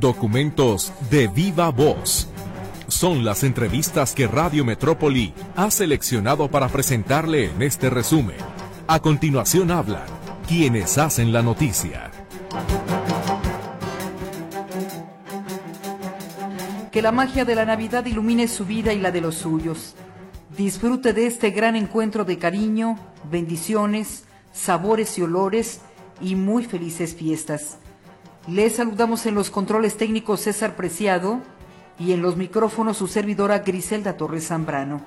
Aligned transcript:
Documentos 0.00 0.92
de 1.08 1.28
viva 1.28 1.70
voz. 1.70 2.28
Son 2.88 3.24
las 3.24 3.44
entrevistas 3.44 4.12
que 4.12 4.26
Radio 4.26 4.64
Metrópoli 4.64 5.32
ha 5.54 5.70
seleccionado 5.70 6.50
para 6.50 6.68
presentarle 6.68 7.50
en 7.50 7.62
este 7.62 7.90
resumen. 7.90 8.36
A 8.88 8.98
continuación 8.98 9.70
hablan 9.70 10.02
quienes 10.48 10.98
hacen 10.98 11.32
la 11.32 11.42
noticia. 11.42 12.10
Que 16.90 17.00
la 17.00 17.12
magia 17.12 17.44
de 17.44 17.54
la 17.54 17.64
Navidad 17.64 18.04
ilumine 18.06 18.48
su 18.48 18.64
vida 18.66 18.92
y 18.92 19.00
la 19.00 19.12
de 19.12 19.20
los 19.20 19.36
suyos. 19.36 19.94
Disfrute 20.56 21.12
de 21.12 21.26
este 21.26 21.50
gran 21.50 21.76
encuentro 21.76 22.24
de 22.24 22.38
cariño, 22.38 22.98
bendiciones, 23.30 24.24
sabores 24.52 25.18
y 25.18 25.22
olores 25.22 25.80
y 26.20 26.34
muy 26.34 26.64
felices 26.64 27.14
fiestas. 27.14 27.78
Les 28.46 28.74
saludamos 28.74 29.24
en 29.24 29.34
los 29.34 29.48
controles 29.48 29.96
técnicos 29.96 30.40
César 30.40 30.76
Preciado 30.76 31.40
y 31.98 32.12
en 32.12 32.20
los 32.20 32.36
micrófonos 32.36 32.98
su 32.98 33.06
servidora 33.06 33.60
Griselda 33.60 34.18
Torres 34.18 34.48
Zambrano. 34.48 35.00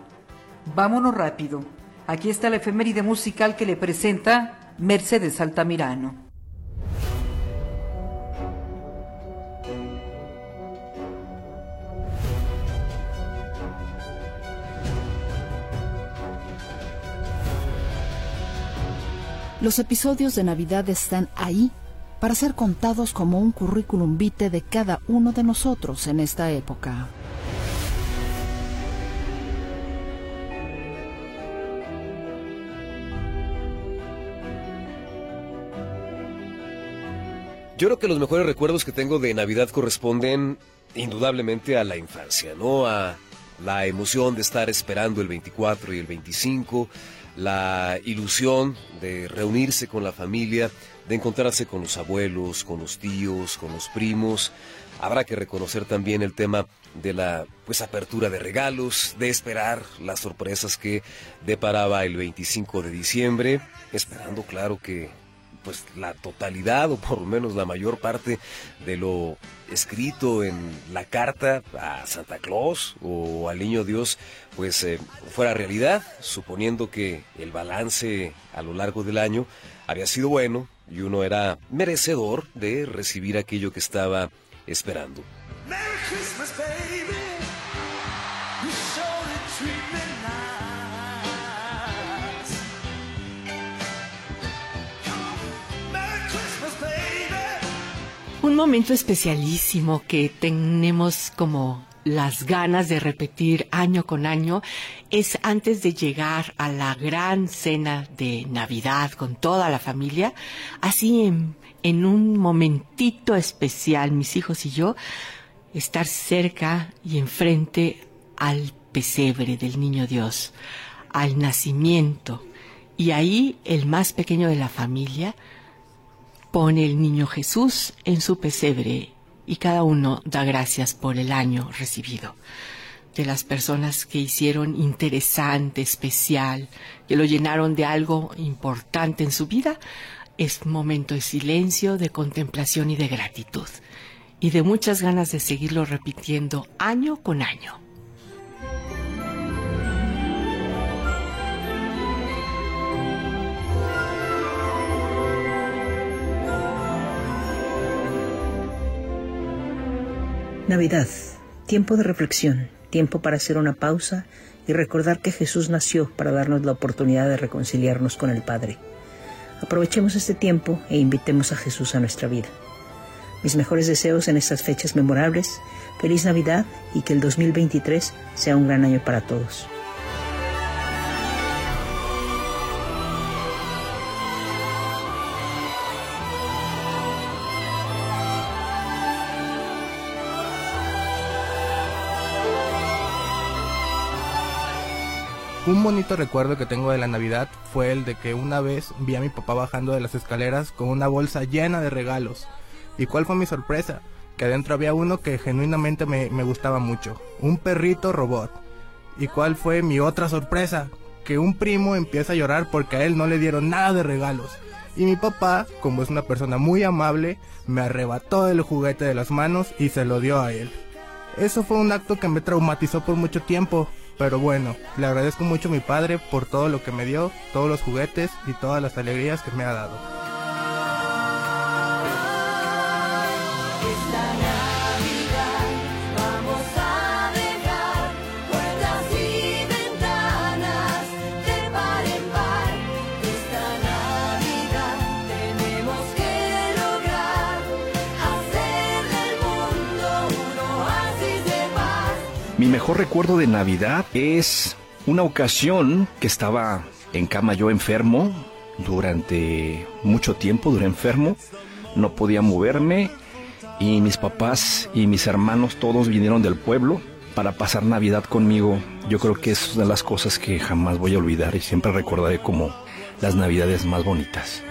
Vámonos 0.73 1.13
rápido. 1.13 1.63
Aquí 2.07 2.31
está 2.31 2.49
la 2.49 2.55
efeméride 2.55 3.03
musical 3.03 3.55
que 3.55 3.67
le 3.67 3.75
presenta 3.75 4.73
Mercedes 4.79 5.39
Altamirano. 5.39 6.15
Los 19.61 19.77
episodios 19.77 20.33
de 20.33 20.43
Navidad 20.43 20.89
están 20.89 21.29
ahí 21.35 21.71
para 22.19 22.35
ser 22.35 22.55
contados 22.55 23.13
como 23.13 23.39
un 23.39 23.51
currículum 23.51 24.17
vitae 24.17 24.49
de 24.49 24.61
cada 24.61 25.01
uno 25.07 25.31
de 25.31 25.43
nosotros 25.43 26.07
en 26.07 26.19
esta 26.19 26.51
época. 26.51 27.07
Yo 37.77 37.87
creo 37.89 37.99
que 37.99 38.07
los 38.07 38.17
mejores 38.17 38.47
recuerdos 38.47 38.83
que 38.83 38.91
tengo 38.91 39.19
de 39.19 39.35
Navidad 39.35 39.69
corresponden 39.69 40.57
indudablemente 40.95 41.77
a 41.77 41.83
la 41.83 41.95
infancia, 41.95 42.55
¿no? 42.57 42.87
A 42.87 43.15
la 43.63 43.85
emoción 43.85 44.33
de 44.33 44.41
estar 44.41 44.67
esperando 44.67 45.21
el 45.21 45.27
24 45.27 45.93
y 45.93 45.99
el 45.99 46.07
25, 46.07 46.89
la 47.35 47.99
ilusión 48.03 48.75
de 48.99 49.27
reunirse 49.27 49.87
con 49.87 50.03
la 50.03 50.11
familia, 50.11 50.71
de 51.07 51.15
encontrarse 51.15 51.65
con 51.65 51.81
los 51.81 51.97
abuelos, 51.97 52.63
con 52.63 52.79
los 52.79 52.97
tíos, 52.97 53.57
con 53.57 53.71
los 53.71 53.89
primos. 53.89 54.51
Habrá 54.99 55.23
que 55.23 55.35
reconocer 55.35 55.85
también 55.85 56.21
el 56.21 56.33
tema 56.33 56.67
de 57.01 57.13
la 57.13 57.45
pues 57.65 57.81
apertura 57.81 58.29
de 58.29 58.39
regalos, 58.39 59.15
de 59.19 59.29
esperar 59.29 59.83
las 60.01 60.19
sorpresas 60.19 60.77
que 60.77 61.03
deparaba 61.45 62.03
el 62.05 62.17
25 62.17 62.81
de 62.81 62.91
diciembre, 62.91 63.61
esperando 63.93 64.43
claro 64.43 64.79
que 64.81 65.09
pues 65.63 65.83
la 65.97 66.13
totalidad 66.13 66.89
o 66.91 66.95
por 66.95 67.19
lo 67.19 67.25
menos 67.25 67.53
la 67.53 67.65
mayor 67.65 67.99
parte 67.99 68.39
de 68.85 68.95
lo 68.95 69.37
escrito 69.69 70.45
en 70.45 70.55
la 70.93 71.03
carta 71.03 71.61
a 71.77 72.07
Santa 72.07 72.37
Claus 72.37 72.95
o 73.01 73.49
al 73.49 73.59
Niño 73.59 73.83
Dios 73.83 74.17
pues 74.55 74.81
eh, 74.85 74.97
fuera 75.29 75.53
realidad, 75.53 76.03
suponiendo 76.21 76.89
que 76.89 77.23
el 77.37 77.51
balance 77.51 78.33
a 78.55 78.61
lo 78.61 78.73
largo 78.73 79.03
del 79.03 79.17
año 79.17 79.45
había 79.87 80.07
sido 80.07 80.29
bueno 80.29 80.69
y 80.89 81.01
uno 81.01 81.23
era 81.23 81.57
merecedor 81.69 82.45
de 82.53 82.85
recibir 82.85 83.37
aquello 83.37 83.71
que 83.71 83.79
estaba 83.79 84.29
esperando. 84.65 85.23
Un 98.41 98.55
momento 98.55 98.93
especialísimo 98.93 100.03
que 100.07 100.29
tenemos 100.29 101.31
como 101.35 101.86
las 102.07 102.45
ganas 102.45 102.87
de 102.87 102.99
repetir 102.99 103.67
año 103.71 104.05
con 104.05 104.25
año 104.25 104.61
es 105.09 105.37
antes 105.43 105.83
de 105.83 105.93
llegar 105.93 106.53
a 106.57 106.69
la 106.69 106.95
gran 106.95 107.47
cena 107.47 108.07
de 108.17 108.47
Navidad 108.49 109.11
con 109.11 109.35
toda 109.35 109.69
la 109.69 109.79
familia, 109.79 110.33
así 110.81 111.23
en, 111.23 112.05
un 112.05 112.37
momentito 112.37 113.35
especial, 113.35 114.11
mis 114.11 114.35
hijos 114.35 114.65
y 114.65 114.71
yo, 114.71 114.95
estar 115.73 116.05
cerca 116.05 116.93
y 117.03 117.17
enfrente 117.17 118.07
al 118.35 118.73
pesebre 118.91 119.57
del 119.57 119.79
niño 119.79 120.07
Dios, 120.07 120.53
al 121.11 121.37
nacimiento, 121.37 122.43
y 122.97 123.11
ahí 123.11 123.57
el 123.63 123.85
más 123.85 124.11
pequeño 124.13 124.47
de 124.49 124.55
la 124.55 124.69
familia 124.69 125.35
pone 126.51 126.85
el 126.85 126.99
niño 127.01 127.27
Jesús 127.27 127.93
en 128.05 128.21
su 128.21 128.39
pesebre 128.39 129.11
y 129.47 129.55
cada 129.55 129.81
uno 129.83 130.21
da 130.25 130.43
gracias 130.43 130.93
por 130.93 131.17
el 131.17 131.31
año 131.31 131.71
recibido. 131.79 132.35
De 133.15 133.25
las 133.25 133.43
personas 133.43 134.05
que 134.05 134.19
hicieron 134.19 134.79
interesante, 134.79 135.81
especial, 135.81 136.67
que 137.07 137.15
lo 137.15 137.23
llenaron 137.23 137.73
de 137.73 137.85
algo 137.85 138.31
importante 138.37 139.23
en 139.23 139.31
su 139.31 139.47
vida, 139.47 139.79
es 140.37 140.65
momento 140.67 141.15
de 141.15 141.21
silencio, 141.21 141.97
de 141.97 142.09
contemplación 142.09 142.91
y 142.91 142.95
de 142.95 143.07
gratitud. 143.07 143.67
Y 144.39 144.51
de 144.51 144.61
muchas 144.61 145.01
ganas 145.01 145.31
de 145.31 145.39
seguirlo 145.39 145.85
repitiendo 145.85 146.67
año 146.77 147.15
con 147.15 147.41
año. 147.41 147.79
Navidad, 160.67 161.07
tiempo 161.65 161.95
de 161.95 162.03
reflexión, 162.03 162.67
tiempo 162.89 163.21
para 163.21 163.37
hacer 163.37 163.57
una 163.57 163.71
pausa 163.71 164.25
y 164.67 164.73
recordar 164.73 165.19
que 165.19 165.31
Jesús 165.31 165.69
nació 165.69 166.11
para 166.13 166.33
darnos 166.33 166.65
la 166.65 166.73
oportunidad 166.73 167.29
de 167.29 167.37
reconciliarnos 167.37 168.17
con 168.17 168.29
el 168.29 168.41
Padre. 168.41 168.77
Aprovechemos 169.61 170.15
este 170.15 170.33
tiempo 170.33 170.81
e 170.89 170.97
invitemos 170.97 171.53
a 171.53 171.55
Jesús 171.55 171.95
a 171.95 172.01
nuestra 172.01 172.27
vida. 172.27 172.49
Mis 173.43 173.55
mejores 173.55 173.87
deseos 173.87 174.27
en 174.27 174.35
estas 174.35 174.61
fechas 174.61 174.93
memorables, 174.97 175.61
feliz 176.01 176.25
Navidad 176.25 176.65
y 176.93 177.01
que 177.01 177.13
el 177.13 177.21
2023 177.21 178.13
sea 178.35 178.57
un 178.57 178.67
gran 178.67 178.83
año 178.83 179.01
para 179.05 179.21
todos. 179.21 179.69
Un 195.67 195.83
bonito 195.83 196.15
recuerdo 196.15 196.57
que 196.57 196.65
tengo 196.65 196.91
de 196.91 196.97
la 196.97 197.09
Navidad 197.09 197.49
fue 197.73 197.91
el 197.91 198.05
de 198.05 198.15
que 198.15 198.33
una 198.33 198.61
vez 198.61 198.93
vi 198.99 199.17
a 199.17 199.19
mi 199.19 199.27
papá 199.27 199.53
bajando 199.53 199.91
de 199.91 199.99
las 199.99 200.15
escaleras 200.15 200.71
con 200.71 200.87
una 200.87 201.09
bolsa 201.09 201.43
llena 201.43 201.81
de 201.81 201.89
regalos. 201.89 202.47
¿Y 202.97 203.05
cuál 203.05 203.25
fue 203.25 203.35
mi 203.35 203.45
sorpresa? 203.45 203.99
Que 204.37 204.45
adentro 204.45 204.75
había 204.75 204.93
uno 204.93 205.19
que 205.19 205.37
genuinamente 205.37 206.05
me, 206.05 206.29
gustaba 206.43 206.79
mucho. 206.79 207.19
Un 207.41 207.57
perrito 207.57 208.13
robot. 208.13 208.49
¿Y 209.19 209.27
cuál 209.27 209.57
fue 209.57 209.83
mi 209.83 209.99
otra 209.99 210.29
sorpresa? 210.29 210.87
Que 211.25 211.37
un 211.37 211.53
primo 211.53 211.97
empieza 211.97 212.31
a 212.31 212.37
llorar 212.37 212.69
porque 212.71 212.95
a 212.95 213.03
él 213.03 213.17
no 213.17 213.27
le 213.27 213.37
dieron 213.37 213.69
nada 213.69 213.91
de 213.91 214.03
regalos. 214.03 214.57
Y 214.95 215.03
mi 215.03 215.17
papá, 215.17 215.67
como 215.81 216.01
es 216.01 216.09
una 216.09 216.21
persona 216.21 216.57
muy 216.57 216.83
amable, 216.83 217.39
me 217.65 217.81
arrebató 217.81 218.47
el 218.47 218.61
juguete 218.61 219.03
de 219.03 219.15
las 219.15 219.31
manos 219.31 219.75
y 219.77 219.89
se 219.89 220.05
lo 220.05 220.21
dio 220.21 220.39
a 220.39 220.53
él. 220.53 220.71
Eso 221.35 221.61
fue 221.63 221.75
un 221.75 221.91
acto 221.91 222.15
que 222.15 222.29
me 222.29 222.39
traumatizó 222.39 223.03
por 223.03 223.17
mucho 223.17 223.41
tiempo, 223.41 223.89
pero 224.17 224.39
bueno, 224.39 224.75
le 224.97 225.05
agradezco 225.05 225.43
mucho 225.43 225.69
a 225.69 225.71
mi 225.71 225.79
padre 225.79 226.19
por 226.19 226.45
todo 226.45 226.69
lo 226.69 226.83
que 226.83 226.91
me 226.91 227.05
dio, 227.05 227.31
todos 227.53 227.69
los 227.69 227.81
juguetes 227.81 228.31
y 228.47 228.53
todas 228.53 228.81
las 228.81 228.97
alegrías 228.97 229.41
que 229.41 229.51
me 229.51 229.63
ha 229.63 229.73
dado. 229.73 230.26
Mi 252.57 252.65
mejor 252.65 252.97
recuerdo 252.97 253.37
de 253.37 253.45
Navidad 253.45 254.05
es 254.15 254.75
una 255.05 255.21
ocasión 255.21 256.07
que 256.19 256.25
estaba 256.25 256.83
en 257.13 257.27
cama 257.27 257.53
yo 257.53 257.69
enfermo 257.69 258.33
durante 258.79 259.85
mucho 260.01 260.33
tiempo, 260.33 260.71
duré 260.71 260.85
enfermo, 260.85 261.35
no 261.95 262.15
podía 262.15 262.41
moverme 262.41 263.11
y 263.79 264.01
mis 264.01 264.17
papás 264.17 264.89
y 264.95 265.05
mis 265.05 265.27
hermanos 265.27 265.75
todos 265.75 266.07
vinieron 266.07 266.41
del 266.41 266.55
pueblo 266.55 266.99
para 267.35 267.51
pasar 267.51 267.83
Navidad 267.83 268.23
conmigo. 268.23 268.79
Yo 269.07 269.19
creo 269.19 269.35
que 269.35 269.51
es 269.51 269.75
una 269.75 269.83
de 269.83 269.89
las 269.89 270.01
cosas 270.01 270.39
que 270.39 270.59
jamás 270.59 270.97
voy 270.97 271.13
a 271.13 271.19
olvidar 271.19 271.53
y 271.55 271.61
siempre 271.61 271.91
recordaré 271.91 272.39
como 272.39 272.73
las 273.21 273.35
Navidades 273.35 273.85
más 273.85 274.03
bonitas. 274.03 274.63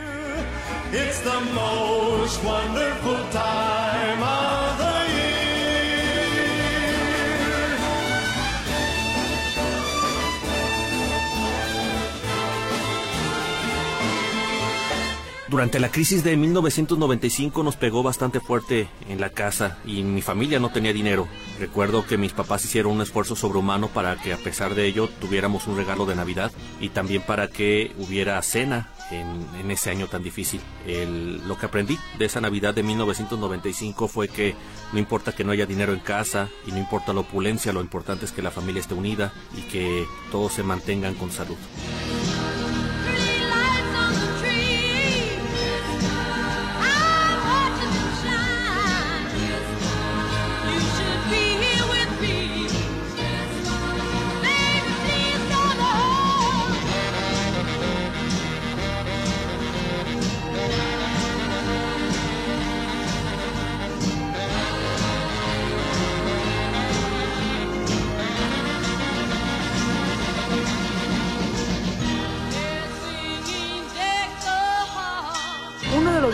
Durante 15.49 15.79
la 15.79 15.91
crisis 15.91 16.25
de 16.25 16.37
1995 16.37 17.63
nos 17.63 17.77
pegó 17.77 18.03
bastante 18.03 18.41
fuerte 18.41 18.89
en 19.09 19.21
la 19.21 19.31
casa 19.31 19.79
y 19.85 20.03
mi 20.03 20.21
familia 20.21 20.59
no 20.59 20.71
tenía 20.71 20.93
dinero. 20.93 21.29
Recuerdo 21.61 22.05
que 22.05 22.19
mis 22.19 22.33
papás 22.33 22.65
hicieron 22.65 22.93
un 22.93 23.03
esfuerzo 23.03 23.37
sobrehumano 23.37 23.87
para 23.87 24.17
que 24.17 24.33
a 24.33 24.39
pesar 24.39 24.75
de 24.75 24.87
ello 24.87 25.09
tuviéramos 25.21 25.69
un 25.69 25.77
regalo 25.77 26.05
de 26.05 26.17
Navidad 26.17 26.51
y 26.81 26.89
también 26.89 27.23
para 27.23 27.47
que 27.47 27.93
hubiera 27.97 28.43
cena 28.43 28.91
en, 29.13 29.71
ese 29.71 29.91
año 29.91 30.09
tan 30.09 30.25
difícil. 30.25 30.61
lo 31.47 31.57
que 31.57 31.67
aprendí 31.67 31.97
de 32.19 32.25
esa 32.25 32.41
Navidad 32.41 32.75
de 32.75 32.83
1995 32.83 34.09
fue 34.09 34.27
que 34.27 34.57
no 34.93 34.99
importa 34.99 35.31
que 35.31 35.45
no 35.45 35.53
haya 35.53 35.65
dinero 35.67 35.93
en 35.93 36.01
casa 36.01 36.49
y 36.67 36.73
no 36.73 36.79
importa 36.79 37.13
la 37.13 37.21
opulencia, 37.21 37.73
lo 37.73 37.81
importante 37.81 38.25
es 38.25 38.33
que 38.33 38.43
la 38.43 38.51
familia 38.51 38.81
esté 38.81 38.95
unida 38.95 39.33
y 39.57 39.61
que 39.71 40.07
todos 40.33 40.55
se 40.55 40.65
mantengan 40.65 41.15
con 41.15 41.31
salud. 41.31 41.57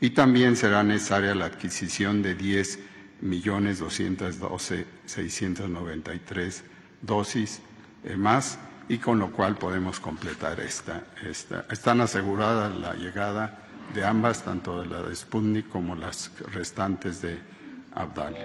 Y 0.01 0.09
también 0.09 0.57
será 0.57 0.83
necesaria 0.83 1.33
la 1.35 1.45
adquisición 1.45 2.21
de 2.21 2.35
10 2.35 2.79
millones 3.21 3.79
212 3.79 4.85
693 5.05 6.63
dosis 7.01 7.61
eh, 8.03 8.17
más 8.17 8.59
y 8.91 8.98
con 8.98 9.19
lo 9.19 9.31
cual 9.31 9.55
podemos 9.55 10.01
completar 10.01 10.60
esta, 10.60 11.05
esta. 11.25 11.65
Están 11.71 12.01
aseguradas 12.01 12.75
la 12.75 12.93
llegada 12.93 13.60
de 13.95 14.03
ambas, 14.03 14.43
tanto 14.43 14.81
de 14.81 14.88
la 14.88 15.01
de 15.01 15.15
Sputnik 15.15 15.69
como 15.69 15.95
las 15.95 16.29
restantes 16.51 17.21
de 17.21 17.39
Abdal. 17.93 18.36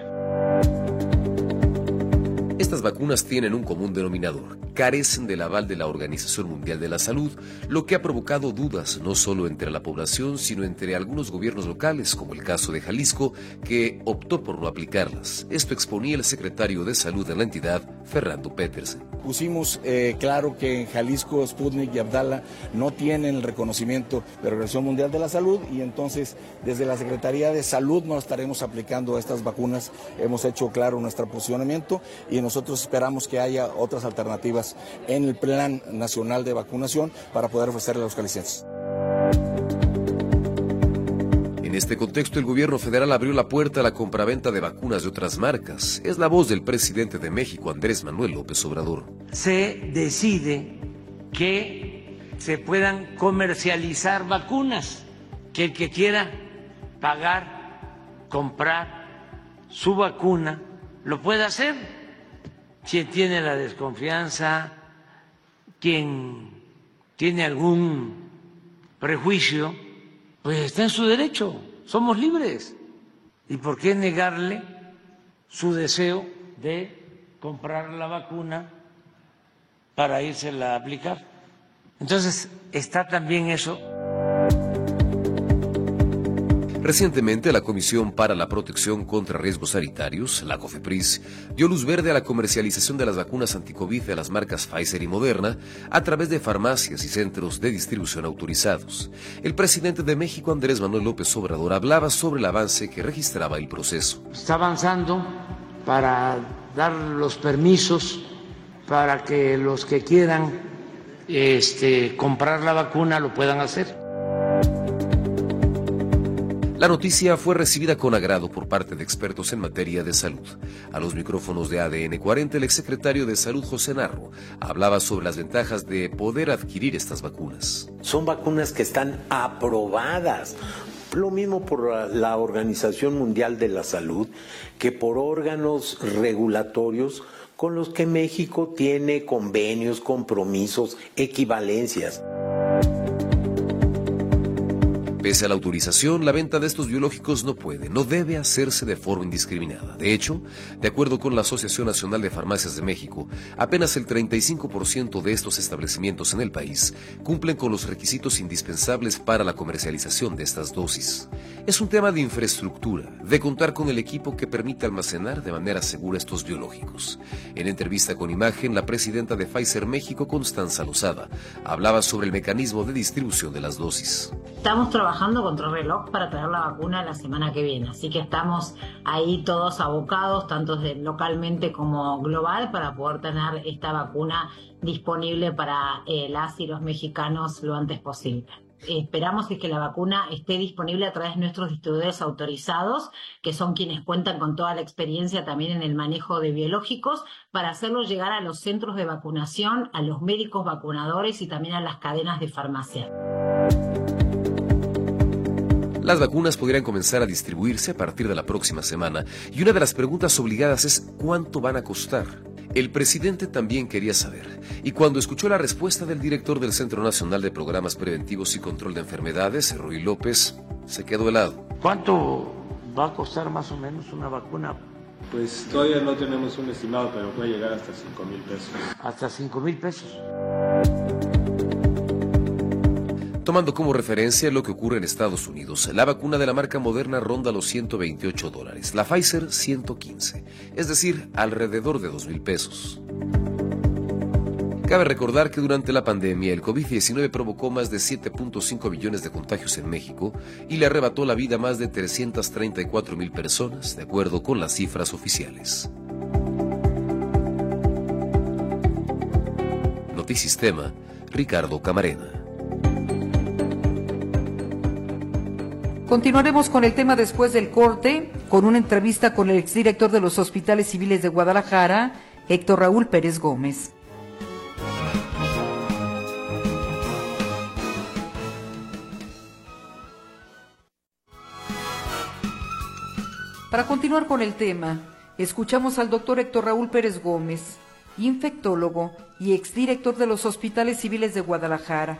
Estas 2.57 2.81
vacunas 2.81 3.25
tienen 3.25 3.53
un 3.53 3.63
común 3.63 3.93
denominador, 3.93 4.57
carecen 4.77 5.25
del 5.25 5.41
aval 5.41 5.67
de 5.67 5.75
la 5.75 5.87
Organización 5.87 6.51
Mundial 6.51 6.79
de 6.79 6.87
la 6.87 6.99
Salud, 6.99 7.31
lo 7.67 7.87
que 7.87 7.95
ha 7.95 8.01
provocado 8.03 8.51
dudas 8.51 8.99
no 9.03 9.15
solo 9.15 9.47
entre 9.47 9.71
la 9.71 9.81
población, 9.81 10.37
sino 10.37 10.63
entre 10.63 10.95
algunos 10.95 11.31
gobiernos 11.31 11.65
locales, 11.65 12.15
como 12.15 12.35
el 12.35 12.43
caso 12.43 12.71
de 12.71 12.81
Jalisco, 12.81 13.33
que 13.63 13.99
optó 14.05 14.43
por 14.43 14.59
no 14.59 14.67
aplicarlas. 14.67 15.47
Esto 15.49 15.73
exponía 15.73 16.15
el 16.15 16.23
secretario 16.23 16.83
de 16.83 16.93
Salud 16.93 17.25
de 17.25 17.35
la 17.35 17.41
entidad, 17.41 17.81
Fernando 18.05 18.55
Petersen. 18.55 19.01
Pusimos 19.23 19.79
eh, 19.83 20.15
claro 20.19 20.55
que 20.55 20.81
en 20.81 20.87
Jalisco, 20.87 21.45
Sputnik 21.45 21.95
y 21.95 21.99
Abdala 21.99 22.43
no 22.75 22.91
tienen 22.91 23.35
el 23.35 23.43
reconocimiento 23.43 24.23
de 24.41 24.43
la 24.43 24.49
Organización 24.49 24.83
Mundial 24.83 25.11
de 25.11 25.19
la 25.19 25.27
Salud 25.27 25.59
y 25.73 25.81
entonces 25.81 26.35
desde 26.63 26.85
la 26.85 26.97
Secretaría 26.97 27.51
de 27.51 27.63
Salud 27.63 28.03
no 28.03 28.17
estaremos 28.19 28.61
aplicando 28.61 29.17
estas 29.17 29.43
vacunas. 29.43 29.91
Hemos 30.19 30.45
hecho 30.45 30.69
claro 30.69 30.99
nuestro 30.99 31.27
posicionamiento 31.27 31.99
y 32.29 32.41
nosotros 32.41 32.79
esperamos 32.79 33.27
que 33.27 33.39
haya 33.39 33.67
otras 33.75 34.05
alternativas 34.05 34.66
en 35.07 35.23
el 35.23 35.35
Plan 35.35 35.81
Nacional 35.91 36.43
de 36.43 36.53
Vacunación 36.53 37.11
para 37.33 37.47
poder 37.47 37.69
ofrecerle 37.69 38.01
a 38.01 38.05
los 38.05 38.15
calicienses. 38.15 38.65
En 41.63 41.75
este 41.75 41.97
contexto, 41.97 42.39
el 42.39 42.45
gobierno 42.45 42.79
federal 42.79 43.11
abrió 43.11 43.33
la 43.33 43.49
puerta 43.49 43.81
a 43.81 43.83
la 43.83 43.93
compraventa 43.93 44.51
de 44.51 44.61
vacunas 44.61 45.03
de 45.03 45.09
otras 45.09 45.37
marcas. 45.37 46.01
Es 46.05 46.17
la 46.17 46.27
voz 46.27 46.47
del 46.47 46.63
presidente 46.63 47.19
de 47.19 47.29
México, 47.29 47.69
Andrés 47.69 48.03
Manuel 48.03 48.31
López 48.31 48.63
Obrador. 48.65 49.03
Se 49.31 49.91
decide 49.93 50.79
que 51.33 52.17
se 52.37 52.57
puedan 52.57 53.15
comercializar 53.17 54.27
vacunas, 54.27 55.03
que 55.53 55.65
el 55.65 55.73
que 55.73 55.89
quiera 55.89 56.31
pagar, 57.01 58.25
comprar 58.29 59.05
su 59.69 59.95
vacuna, 59.95 60.61
lo 61.03 61.21
pueda 61.21 61.47
hacer 61.47 61.75
quien 62.89 63.07
tiene 63.07 63.41
la 63.41 63.55
desconfianza, 63.55 64.71
quien 65.79 66.51
tiene 67.15 67.43
algún 67.43 68.29
prejuicio, 68.99 69.75
pues 70.41 70.59
está 70.59 70.83
en 70.83 70.89
su 70.89 71.05
derecho, 71.05 71.61
somos 71.85 72.17
libres. 72.17 72.75
¿Y 73.49 73.57
por 73.57 73.77
qué 73.77 73.95
negarle 73.95 74.61
su 75.47 75.73
deseo 75.73 76.25
de 76.61 77.35
comprar 77.39 77.89
la 77.91 78.07
vacuna 78.07 78.69
para 79.95 80.21
irse 80.21 80.49
a 80.63 80.75
aplicar? 80.75 81.25
Entonces, 81.99 82.49
está 82.71 83.07
también 83.07 83.49
eso 83.49 83.96
Recientemente, 86.81 87.51
la 87.51 87.61
Comisión 87.61 88.11
para 88.11 88.35
la 88.35 88.47
Protección 88.47 89.03
contra 89.03 89.37
Riesgos 89.37 89.71
Sanitarios, 89.71 90.43
la 90.43 90.57
COFEPRIS, 90.57 91.21
dio 91.55 91.67
luz 91.67 91.85
verde 91.85 92.11
a 92.11 92.13
la 92.13 92.23
comercialización 92.23 92.97
de 92.97 93.05
las 93.05 93.15
vacunas 93.15 93.55
anticovid 93.55 94.03
de 94.03 94.15
las 94.15 94.29
marcas 94.29 94.67
Pfizer 94.67 95.03
y 95.03 95.07
Moderna 95.07 95.57
a 95.89 96.03
través 96.03 96.29
de 96.29 96.39
farmacias 96.39 97.03
y 97.03 97.07
centros 97.07 97.59
de 97.59 97.71
distribución 97.71 98.25
autorizados. 98.25 99.11
El 99.43 99.55
presidente 99.55 100.03
de 100.03 100.15
México, 100.15 100.51
Andrés 100.51 100.79
Manuel 100.79 101.03
López 101.03 101.35
Obrador, 101.35 101.73
hablaba 101.73 102.09
sobre 102.09 102.39
el 102.39 102.45
avance 102.45 102.89
que 102.89 103.03
registraba 103.03 103.57
el 103.57 103.67
proceso. 103.67 104.23
Está 104.31 104.53
avanzando 104.53 105.25
para 105.85 106.37
dar 106.75 106.93
los 106.93 107.37
permisos 107.37 108.23
para 108.87 109.23
que 109.23 109.57
los 109.57 109.85
que 109.85 110.03
quieran 110.03 110.51
este, 111.27 112.15
comprar 112.15 112.61
la 112.61 112.73
vacuna 112.73 113.19
lo 113.19 113.33
puedan 113.33 113.59
hacer. 113.59 114.06
La 116.77 116.87
noticia 116.87 117.37
fue 117.37 117.55
recibida 117.55 117.97
con 117.97 118.13
agrado 118.13 118.51
por 118.51 118.67
parte 118.67 118.95
de 118.95 119.03
expertos 119.03 119.51
en 119.51 119.59
materia 119.59 120.03
de 120.03 120.13
salud. 120.13 120.47
A 120.91 120.99
los 120.99 121.15
micrófonos 121.15 121.71
de 121.71 121.79
ADN 121.79 122.19
40, 122.19 122.57
el 122.57 122.63
exsecretario 122.63 123.25
de 123.25 123.35
Salud 123.35 123.63
José 123.63 123.95
Narro 123.95 124.29
hablaba 124.59 124.99
sobre 124.99 125.25
las 125.25 125.37
ventajas 125.37 125.87
de 125.87 126.07
poder 126.11 126.51
adquirir 126.51 126.95
estas 126.95 127.23
vacunas. 127.23 127.89
Son 128.01 128.25
vacunas 128.25 128.73
que 128.73 128.83
están 128.83 129.19
aprobadas 129.31 130.55
lo 131.15 131.31
mismo 131.31 131.65
por 131.65 132.13
la 132.13 132.37
Organización 132.37 133.17
Mundial 133.17 133.57
de 133.57 133.69
la 133.69 133.83
Salud 133.83 134.27
que 134.77 134.91
por 134.91 135.17
órganos 135.17 135.97
regulatorios 136.21 137.23
con 137.55 137.73
los 137.73 137.89
que 137.89 138.05
México 138.05 138.71
tiene 138.77 139.25
convenios, 139.25 139.99
compromisos, 139.99 140.95
equivalencias. 141.15 142.21
Pese 145.27 145.43
a 145.43 145.49
la 145.49 145.55
autorización, 145.55 146.23
la 146.23 146.31
venta 146.31 146.57
de 146.57 146.67
estos 146.67 146.87
biológicos 146.87 147.43
no 147.43 147.53
puede, 147.53 147.89
no 147.89 148.05
debe 148.05 148.37
hacerse 148.37 148.85
de 148.85 148.95
forma 148.95 149.25
indiscriminada. 149.25 149.97
De 149.97 150.13
hecho, 150.13 150.41
de 150.79 150.87
acuerdo 150.87 151.19
con 151.19 151.35
la 151.35 151.41
Asociación 151.41 151.85
Nacional 151.85 152.21
de 152.21 152.29
Farmacias 152.29 152.77
de 152.77 152.81
México, 152.81 153.27
apenas 153.57 153.97
el 153.97 154.07
35% 154.07 155.21
de 155.21 155.33
estos 155.33 155.59
establecimientos 155.59 156.33
en 156.33 156.39
el 156.39 156.49
país 156.49 156.93
cumplen 157.25 157.57
con 157.57 157.73
los 157.73 157.87
requisitos 157.87 158.39
indispensables 158.39 159.19
para 159.19 159.43
la 159.43 159.51
comercialización 159.51 160.37
de 160.37 160.43
estas 160.43 160.71
dosis. 160.71 161.27
Es 161.65 161.81
un 161.81 161.89
tema 161.89 162.13
de 162.13 162.21
infraestructura, 162.21 163.11
de 163.21 163.41
contar 163.41 163.73
con 163.73 163.89
el 163.89 163.97
equipo 163.97 164.37
que 164.37 164.47
permita 164.47 164.85
almacenar 164.85 165.43
de 165.43 165.51
manera 165.51 165.81
segura 165.81 166.19
estos 166.19 166.45
biológicos. 166.45 167.19
En 167.53 167.67
entrevista 167.67 168.15
con 168.15 168.31
imagen, 168.31 168.73
la 168.73 168.85
presidenta 168.85 169.35
de 169.35 169.45
Pfizer 169.45 169.87
México, 169.87 170.25
Constanza 170.25 170.85
Lozada, 170.85 171.27
hablaba 171.65 172.01
sobre 172.01 172.27
el 172.27 172.31
mecanismo 172.31 172.85
de 172.85 172.93
distribución 172.93 173.51
de 173.51 173.59
las 173.59 173.75
dosis. 173.75 174.31
Estamos 174.57 174.89
trabajando 174.89 175.43
contra 175.43 175.69
reloj 175.69 176.09
para 176.09 176.29
traer 176.29 176.49
la 176.49 176.59
vacuna 176.59 177.05
la 177.05 177.13
semana 177.13 177.53
que 177.53 177.63
viene. 177.63 177.89
Así 177.89 178.09
que 178.09 178.19
estamos 178.19 178.75
ahí 179.05 179.43
todos 179.45 179.79
abocados, 179.79 180.47
tanto 180.47 180.77
localmente 180.97 181.71
como 181.71 182.19
global, 182.21 182.71
para 182.71 182.95
poder 182.95 183.21
tener 183.21 183.65
esta 183.65 183.93
vacuna 183.93 184.49
disponible 184.81 185.53
para 185.53 186.01
eh, 186.05 186.27
las 186.29 186.59
y 186.59 186.67
los 186.67 186.81
mexicanos 186.81 187.63
lo 187.63 187.75
antes 187.75 187.99
posible 187.99 188.51
esperamos 188.87 189.47
que 189.47 189.67
la 189.67 189.79
vacuna 189.79 190.27
esté 190.31 190.57
disponible 190.57 191.07
a 191.07 191.13
través 191.13 191.33
de 191.33 191.41
nuestros 191.41 191.69
distribuidores 191.69 192.21
autorizados, 192.21 193.09
que 193.41 193.51
son 193.53 193.73
quienes 193.73 194.03
cuentan 194.03 194.37
con 194.37 194.55
toda 194.55 194.75
la 194.75 194.81
experiencia 194.81 195.45
también 195.45 195.71
en 195.71 195.81
el 195.81 195.95
manejo 195.95 196.39
de 196.39 196.51
biológicos, 196.51 197.23
para 197.51 197.69
hacerlo 197.69 198.03
llegar 198.03 198.31
a 198.31 198.41
los 198.41 198.59
centros 198.59 198.95
de 198.95 199.05
vacunación, 199.05 199.89
a 199.93 200.01
los 200.01 200.21
médicos 200.21 200.63
vacunadores 200.63 201.41
y 201.41 201.47
también 201.47 201.73
a 201.73 201.81
las 201.81 201.97
cadenas 201.97 202.39
de 202.39 202.47
farmacia. 202.47 203.09
Las 206.07 206.21
vacunas 206.21 206.55
podrían 206.55 206.85
comenzar 206.85 207.21
a 207.21 207.25
distribuirse 207.25 207.91
a 207.91 207.97
partir 207.97 208.29
de 208.29 208.33
la 208.33 208.45
próxima 208.45 208.81
semana 208.81 209.25
y 209.51 209.61
una 209.61 209.73
de 209.73 209.81
las 209.81 209.93
preguntas 209.93 210.39
obligadas 210.39 210.85
es 210.85 211.05
¿cuánto 211.17 211.59
van 211.59 211.75
a 211.75 211.83
costar? 211.83 212.25
El 212.73 212.91
presidente 212.91 213.45
también 213.45 213.89
quería 213.89 214.13
saber, 214.13 214.61
y 214.83 214.93
cuando 214.93 215.19
escuchó 215.19 215.49
la 215.49 215.57
respuesta 215.57 216.05
del 216.05 216.21
director 216.21 216.61
del 216.61 216.71
Centro 216.71 217.03
Nacional 217.03 217.41
de 217.41 217.51
Programas 217.51 217.97
Preventivos 217.97 218.55
y 218.55 218.59
Control 218.59 218.93
de 218.93 219.01
Enfermedades, 219.01 219.77
Ruy 219.77 220.01
López, 220.01 220.55
se 220.85 221.03
quedó 221.03 221.27
helado. 221.27 221.67
¿Cuánto 221.81 222.53
va 222.97 223.07
a 223.07 223.13
costar 223.13 223.49
más 223.49 223.69
o 223.73 223.77
menos 223.77 224.13
una 224.13 224.29
vacuna? 224.29 224.77
Pues 225.29 225.67
todavía 225.69 225.99
no 225.99 226.13
tenemos 226.13 226.57
un 226.57 226.69
estimado, 226.69 227.11
pero 227.13 227.31
puede 227.31 227.49
llegar 227.49 227.73
hasta 227.73 227.91
5 227.91 228.23
mil 228.23 228.39
pesos. 228.43 228.69
¿Hasta 229.03 229.29
5 229.29 229.59
mil 229.59 229.77
pesos? 229.77 230.17
Tomando 233.47 233.73
como 233.73 233.93
referencia 233.93 234.51
lo 234.51 234.61
que 234.61 234.71
ocurre 234.71 234.97
en 234.97 235.05
Estados 235.05 235.47
Unidos, 235.47 235.89
la 235.93 236.03
vacuna 236.03 236.37
de 236.37 236.45
la 236.45 236.51
marca 236.51 236.79
Moderna 236.79 237.21
ronda 237.21 237.53
los 237.53 237.65
128 237.67 238.49
dólares, 238.49 238.93
la 238.93 239.05
Pfizer 239.05 239.53
115, 239.53 240.43
es 240.75 240.87
decir, 240.89 241.29
alrededor 241.33 242.01
de 242.01 242.09
2 242.09 242.27
mil 242.27 242.41
pesos. 242.41 242.99
Cabe 244.85 245.05
recordar 245.05 245.49
que 245.49 245.61
durante 245.61 245.93
la 245.93 246.03
pandemia 246.03 246.51
el 246.51 246.61
COVID-19 246.61 247.31
provocó 247.31 247.69
más 247.71 247.89
de 247.89 247.99
7.5 247.99 248.91
millones 248.91 249.23
de 249.23 249.29
contagios 249.29 249.77
en 249.77 249.89
México 249.89 250.33
y 250.67 250.75
le 250.75 250.87
arrebató 250.87 251.23
la 251.23 251.33
vida 251.33 251.55
a 251.55 251.59
más 251.59 251.79
de 251.79 251.87
334 251.87 253.15
mil 253.15 253.31
personas, 253.31 253.95
de 253.95 254.03
acuerdo 254.03 254.43
con 254.43 254.59
las 254.59 254.73
cifras 254.73 255.13
oficiales. 255.13 255.89
Notisistema, 260.17 260.91
Ricardo 261.31 261.81
Camarena. 261.81 262.46
Continuaremos 266.07 266.69
con 266.69 266.85
el 266.85 266.95
tema 266.95 267.17
después 267.17 267.51
del 267.51 267.69
corte, 267.69 268.31
con 268.47 268.63
una 268.63 268.77
entrevista 268.77 269.33
con 269.33 269.49
el 269.49 269.57
exdirector 269.57 270.09
de 270.09 270.21
los 270.21 270.39
Hospitales 270.39 270.87
Civiles 270.87 271.21
de 271.21 271.27
Guadalajara, 271.27 272.13
Héctor 272.47 272.79
Raúl 272.79 273.07
Pérez 273.07 273.39
Gómez. 273.39 273.91
Para 283.69 283.85
continuar 283.85 284.27
con 284.27 284.41
el 284.41 284.53
tema, 284.53 285.01
escuchamos 285.37 285.99
al 285.99 286.09
doctor 286.09 286.39
Héctor 286.39 286.65
Raúl 286.65 286.89
Pérez 286.89 287.21
Gómez, 287.21 287.75
infectólogo 288.17 289.11
y 289.41 289.51
exdirector 289.51 290.15
de 290.15 290.25
los 290.25 290.45
Hospitales 290.45 291.01
Civiles 291.01 291.33
de 291.33 291.41
Guadalajara. 291.41 292.19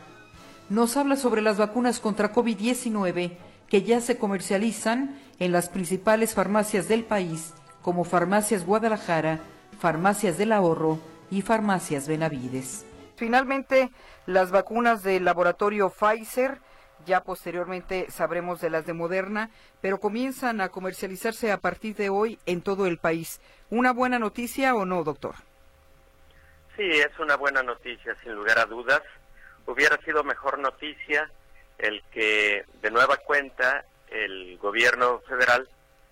Nos 0.70 0.98
habla 0.98 1.15
sobre 1.15 1.41
las 1.41 1.58
vacunas 1.58 2.01
contra 2.01 2.34
COVID-19 2.34 3.47
que 3.69 3.83
ya 3.83 4.01
se 4.01 4.17
comercializan 4.17 5.19
en 5.39 5.51
las 5.51 5.69
principales 5.69 6.33
farmacias 6.33 6.88
del 6.88 7.03
país, 7.03 7.53
como 7.81 8.03
Farmacias 8.03 8.65
Guadalajara, 8.65 9.39
Farmacias 9.79 10.38
del 10.38 10.51
Ahorro 10.51 11.00
y 11.29 11.41
Farmacias 11.41 12.07
Benavides. 12.07 12.86
Finalmente, 13.15 13.89
las 14.25 14.51
vacunas 14.51 15.03
del 15.03 15.25
laboratorio 15.25 15.89
Pfizer 15.89 16.59
ya 17.05 17.24
posteriormente 17.24 18.12
sabremos 18.12 18.59
de 18.59 18.69
las 18.69 18.86
de 18.86 18.93
Moderna, 18.93 19.50
pero 19.81 20.00
comienzan 20.00 20.62
a 20.62 20.69
comercializarse 20.69 21.51
a 21.51 21.57
partir 21.57 21.95
de 21.95 22.09
hoy 22.09 22.38
en 22.45 22.62
todo 22.62 22.86
el 22.86 22.97
país. 22.97 23.39
¿Una 23.69 23.93
buena 23.93 24.19
noticia 24.19 24.75
o 24.75 24.86
no, 24.86 25.03
doctor? 25.03 25.36
Sí, 26.75 26.83
es 26.83 27.17
una 27.19 27.38
buena 27.38 27.63
noticia, 27.63 28.15
sin 28.21 28.33
lugar 28.33 28.59
a 28.59 28.65
dudas. 28.65 29.01
Hubiera 29.65 29.97
sido 30.03 30.24
mejor 30.24 30.59
noticia 30.59 31.31
el 31.77 32.03
que 32.12 32.65
de 32.81 32.91
nueva 32.91 33.17
cuenta 33.17 33.86
el 34.10 34.57
gobierno 34.57 35.19
federal 35.27 35.69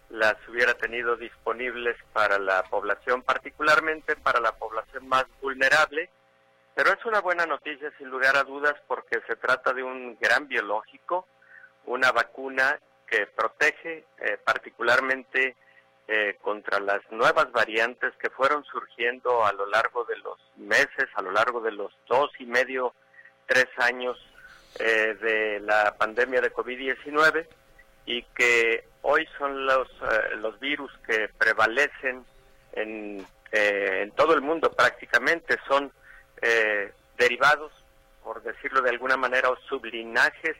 las 0.09 0.35
hubiera 0.47 0.75
tenido 0.75 1.15
disponibles 1.15 1.97
para 2.13 2.37
la 2.37 2.63
población, 2.63 3.23
particularmente 3.23 4.15
para 4.15 4.39
la 4.39 4.51
población 4.53 5.07
más 5.07 5.25
vulnerable, 5.41 6.09
pero 6.75 6.91
es 6.91 7.03
una 7.05 7.21
buena 7.21 7.45
noticia 7.45 7.91
sin 7.97 8.09
lugar 8.09 8.35
a 8.35 8.43
dudas 8.43 8.75
porque 8.87 9.21
se 9.27 9.35
trata 9.35 9.73
de 9.73 9.81
un 9.81 10.17
gran 10.19 10.47
biológico, 10.47 11.27
una 11.85 12.11
vacuna 12.11 12.79
que 13.07 13.27
protege 13.27 14.05
eh, 14.19 14.37
particularmente 14.43 15.55
eh, 16.07 16.37
contra 16.41 16.79
las 16.79 17.01
nuevas 17.11 17.51
variantes 17.51 18.13
que 18.17 18.29
fueron 18.29 18.63
surgiendo 18.65 19.45
a 19.45 19.53
lo 19.53 19.65
largo 19.65 20.03
de 20.05 20.17
los 20.17 20.37
meses, 20.55 21.07
a 21.15 21.21
lo 21.21 21.31
largo 21.31 21.61
de 21.61 21.71
los 21.71 21.91
dos 22.07 22.29
y 22.39 22.45
medio, 22.45 22.93
tres 23.47 23.67
años 23.77 24.17
eh, 24.79 25.15
de 25.21 25.59
la 25.61 25.95
pandemia 25.97 26.41
de 26.41 26.53
COVID-19 26.53 27.47
y 28.05 28.23
que 28.23 28.85
hoy 29.01 29.27
son 29.37 29.65
los, 29.65 29.87
los 30.37 30.59
virus 30.59 30.91
que 31.07 31.29
prevalecen 31.37 32.23
en, 32.73 33.25
en 33.51 34.11
todo 34.11 34.33
el 34.33 34.41
mundo 34.41 34.71
prácticamente, 34.71 35.57
son 35.67 35.91
eh, 36.41 36.91
derivados, 37.17 37.71
por 38.23 38.43
decirlo 38.43 38.81
de 38.81 38.89
alguna 38.89 39.17
manera, 39.17 39.49
o 39.49 39.57
sublinajes 39.67 40.55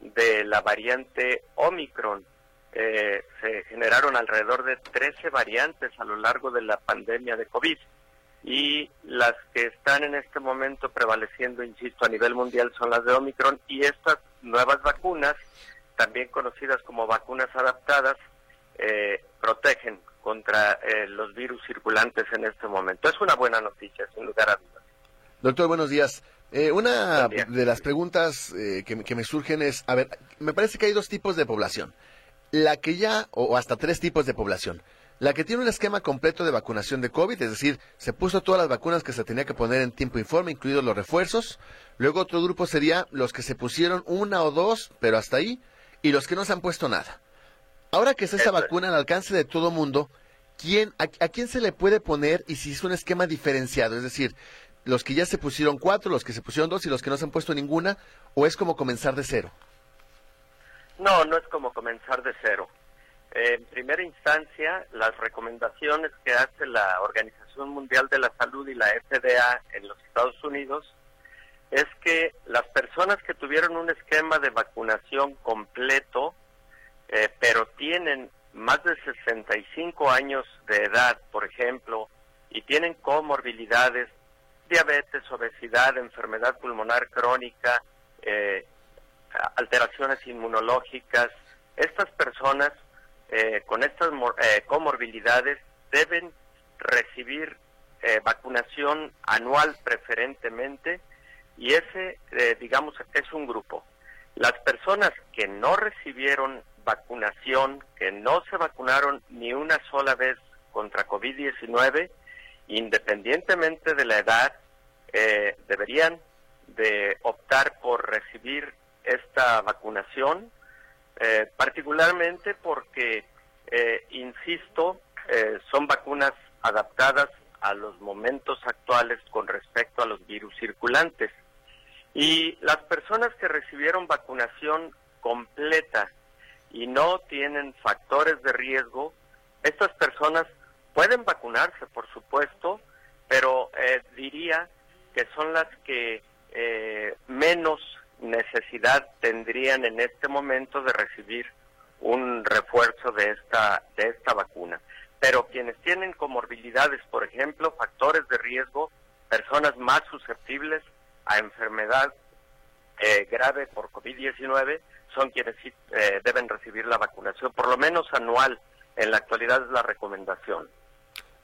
de 0.00 0.44
la 0.44 0.60
variante 0.60 1.42
Omicron. 1.54 2.24
Eh, 2.72 3.24
se 3.40 3.64
generaron 3.64 4.16
alrededor 4.16 4.64
de 4.64 4.76
13 4.76 5.30
variantes 5.30 5.92
a 5.98 6.04
lo 6.04 6.16
largo 6.16 6.50
de 6.50 6.62
la 6.62 6.76
pandemia 6.76 7.36
de 7.36 7.46
COVID 7.46 7.78
y 8.44 8.90
las 9.04 9.34
que 9.52 9.66
están 9.66 10.04
en 10.04 10.14
este 10.14 10.38
momento 10.38 10.90
prevaleciendo, 10.90 11.64
insisto, 11.64 12.04
a 12.04 12.08
nivel 12.08 12.34
mundial 12.34 12.72
son 12.78 12.90
las 12.90 13.04
de 13.04 13.12
Omicron 13.12 13.58
y 13.66 13.80
estas 13.80 14.18
nuevas 14.42 14.80
vacunas, 14.82 15.34
también 15.96 16.28
conocidas 16.28 16.80
como 16.82 17.06
vacunas 17.06 17.48
adaptadas, 17.54 18.16
eh, 18.76 19.24
protegen 19.40 19.98
contra 20.22 20.78
los 21.08 21.34
virus 21.34 21.60
circulantes 21.66 22.24
en 22.32 22.44
este 22.46 22.66
momento. 22.66 23.08
Es 23.08 23.20
una 23.20 23.34
buena 23.34 23.60
noticia, 23.60 24.06
sin 24.14 24.24
lugar 24.24 24.48
a 24.48 24.56
dudas. 24.56 24.84
Doctor, 25.42 25.68
buenos 25.68 25.90
días. 25.90 26.22
Eh, 26.52 26.70
una 26.70 27.26
de 27.28 27.66
las 27.66 27.80
preguntas 27.80 28.52
eh, 28.52 28.84
que, 28.84 29.14
me 29.16 29.24
surgen 29.24 29.60
es, 29.60 29.82
a 29.88 29.96
ver, 29.96 30.08
me 30.38 30.54
parece 30.54 30.78
que 30.78 30.86
hay 30.86 30.92
dos 30.92 31.08
tipos 31.08 31.34
de 31.34 31.44
población. 31.44 31.92
La 32.52 32.76
que 32.76 32.96
ya, 32.96 33.26
o 33.32 33.56
hasta 33.56 33.76
tres 33.76 33.98
tipos 33.98 34.24
de 34.24 34.34
población. 34.34 34.80
La 35.20 35.32
que 35.32 35.44
tiene 35.44 35.62
un 35.62 35.68
esquema 35.68 36.00
completo 36.00 36.44
de 36.44 36.50
vacunación 36.50 37.00
de 37.00 37.10
COVID, 37.10 37.40
es 37.40 37.50
decir, 37.50 37.78
se 37.98 38.12
puso 38.12 38.42
todas 38.42 38.60
las 38.60 38.68
vacunas 38.68 39.04
que 39.04 39.12
se 39.12 39.24
tenía 39.24 39.44
que 39.44 39.54
poner 39.54 39.80
en 39.80 39.92
tiempo 39.92 40.18
informe, 40.18 40.50
incluidos 40.50 40.84
los 40.84 40.96
refuerzos. 40.96 41.60
Luego 41.98 42.20
otro 42.20 42.42
grupo 42.42 42.66
sería 42.66 43.06
los 43.12 43.32
que 43.32 43.42
se 43.42 43.54
pusieron 43.54 44.02
una 44.06 44.42
o 44.42 44.50
dos, 44.50 44.90
pero 45.00 45.16
hasta 45.16 45.36
ahí, 45.36 45.60
y 46.02 46.10
los 46.10 46.26
que 46.26 46.34
no 46.34 46.44
se 46.44 46.52
han 46.52 46.60
puesto 46.60 46.88
nada. 46.88 47.20
Ahora 47.92 48.14
que 48.14 48.24
está 48.24 48.36
esta 48.36 48.50
vacuna 48.50 48.88
al 48.88 48.94
alcance 48.94 49.32
de 49.32 49.44
todo 49.44 49.70
mundo, 49.70 50.10
¿quién, 50.58 50.92
a, 50.98 51.04
¿a 51.04 51.28
quién 51.28 51.46
se 51.46 51.60
le 51.60 51.70
puede 51.70 52.00
poner 52.00 52.44
y 52.48 52.56
si 52.56 52.72
es 52.72 52.82
un 52.82 52.90
esquema 52.90 53.28
diferenciado? 53.28 53.96
Es 53.96 54.02
decir, 54.02 54.34
los 54.84 55.04
que 55.04 55.14
ya 55.14 55.26
se 55.26 55.38
pusieron 55.38 55.78
cuatro, 55.78 56.10
los 56.10 56.24
que 56.24 56.32
se 56.32 56.42
pusieron 56.42 56.68
dos 56.68 56.84
y 56.86 56.88
los 56.88 57.02
que 57.02 57.10
no 57.10 57.16
se 57.16 57.24
han 57.24 57.30
puesto 57.30 57.54
ninguna, 57.54 57.96
o 58.34 58.46
es 58.46 58.56
como 58.56 58.74
comenzar 58.74 59.14
de 59.14 59.22
cero? 59.22 59.52
No, 60.98 61.24
no 61.24 61.36
es 61.36 61.46
como 61.48 61.72
comenzar 61.72 62.22
de 62.24 62.32
cero. 62.42 62.68
En 63.34 63.64
primera 63.64 64.00
instancia, 64.02 64.86
las 64.92 65.16
recomendaciones 65.18 66.12
que 66.24 66.32
hace 66.32 66.66
la 66.66 67.00
Organización 67.02 67.70
Mundial 67.70 68.08
de 68.08 68.20
la 68.20 68.32
Salud 68.38 68.66
y 68.68 68.74
la 68.74 68.86
FDA 68.86 69.60
en 69.72 69.88
los 69.88 69.98
Estados 70.04 70.42
Unidos 70.44 70.94
es 71.72 71.86
que 72.00 72.32
las 72.46 72.62
personas 72.68 73.20
que 73.24 73.34
tuvieron 73.34 73.76
un 73.76 73.90
esquema 73.90 74.38
de 74.38 74.50
vacunación 74.50 75.34
completo, 75.42 76.32
eh, 77.08 77.28
pero 77.40 77.66
tienen 77.76 78.30
más 78.52 78.82
de 78.84 78.94
65 79.02 80.08
años 80.08 80.46
de 80.68 80.84
edad, 80.84 81.20
por 81.32 81.44
ejemplo, 81.44 82.08
y 82.50 82.62
tienen 82.62 82.94
comorbilidades 82.94 84.08
diabetes, 84.68 85.28
obesidad, 85.32 85.98
enfermedad 85.98 86.56
pulmonar 86.60 87.08
crónica, 87.10 87.82
eh, 88.22 88.64
alteraciones 89.56 90.24
inmunológicas. 90.28 91.30
Estas 91.76 92.08
personas 92.12 92.70
eh, 93.30 93.62
con 93.66 93.82
estas 93.82 94.10
eh, 94.10 94.62
comorbilidades 94.66 95.58
deben 95.90 96.32
recibir 96.78 97.56
vacunación 98.22 99.12
anual 99.22 99.78
preferentemente 99.82 101.00
y 101.56 101.72
ese, 101.72 102.18
digamos, 102.60 102.94
es 103.14 103.32
un 103.32 103.46
grupo. 103.46 103.82
Las 104.34 104.52
personas 104.58 105.10
que 105.32 105.48
no 105.48 105.74
recibieron 105.74 106.62
vacunación, 106.84 107.82
que 107.96 108.12
no 108.12 108.42
se 108.50 108.56
vacunaron 108.56 109.22
ni 109.30 109.52
una 109.52 109.78
sola 109.90 110.14
vez 110.14 110.36
contra 110.72 111.06
COVID-19, 111.06 112.10
independientemente 112.68 113.94
de 113.94 114.04
la 114.04 114.18
edad, 114.18 114.52
eh, 115.12 115.56
deberían 115.68 116.20
de 116.68 117.16
optar 117.22 117.78
por 117.80 118.08
recibir 118.10 118.74
esta 119.04 119.62
vacunación, 119.62 120.50
eh, 121.20 121.50
particularmente 121.56 122.54
porque, 122.54 123.24
eh, 123.70 124.06
insisto, 124.10 125.00
son 125.70 125.86
vacunas 125.86 126.32
adaptadas 126.60 127.30
a 127.62 127.72
los 127.72 127.98
momentos 127.98 128.58
actuales 128.66 129.18
con 129.30 129.48
respecto 129.48 130.02
a 130.02 130.06
los 130.06 130.24
virus 130.26 130.54
circulantes. 130.58 131.30
Y 132.12 132.58
las 132.60 132.76
personas 132.76 133.34
que 133.36 133.48
recibieron 133.48 134.06
vacunación 134.06 134.94
completa 135.22 136.10
y 136.70 136.86
no 136.86 137.20
tienen 137.20 137.72
factores 137.82 138.42
de 138.42 138.52
riesgo, 138.52 139.14
estas 139.62 139.92
personas 139.92 140.46
Pueden 140.94 141.24
vacunarse, 141.24 141.86
por 141.92 142.08
supuesto, 142.12 142.80
pero 143.28 143.70
eh, 143.76 144.00
diría 144.16 144.68
que 145.12 145.26
son 145.34 145.52
las 145.52 145.66
que 145.84 146.22
eh, 146.52 147.16
menos 147.26 147.80
necesidad 148.24 149.08
tendrían 149.20 149.84
en 149.84 150.00
este 150.00 150.28
momento 150.28 150.82
de 150.82 150.92
recibir 150.92 151.46
un 152.00 152.44
refuerzo 152.44 153.12
de 153.12 153.30
esta 153.30 153.82
de 153.96 154.08
esta 154.08 154.34
vacuna. 154.34 154.80
Pero 155.20 155.46
quienes 155.46 155.76
tienen 155.78 156.12
comorbilidades, 156.12 157.00
por 157.10 157.24
ejemplo, 157.24 157.74
factores 157.78 158.26
de 158.28 158.38
riesgo, 158.38 158.90
personas 159.28 159.76
más 159.76 160.02
susceptibles 160.10 160.82
a 161.24 161.38
enfermedad 161.38 162.12
eh, 162.98 163.26
grave 163.30 163.66
por 163.68 163.90
COVID-19, 163.90 164.80
son 165.14 165.30
quienes 165.30 165.56
sí 165.62 165.72
deben 166.24 166.48
recibir 166.48 166.86
la 166.86 166.98
vacunación, 166.98 167.52
por 167.52 167.68
lo 167.68 167.76
menos 167.76 168.06
anual. 168.12 168.60
En 168.96 169.10
la 169.10 169.16
actualidad 169.16 169.62
es 169.62 169.70
la 169.70 169.82
recomendación. 169.82 170.68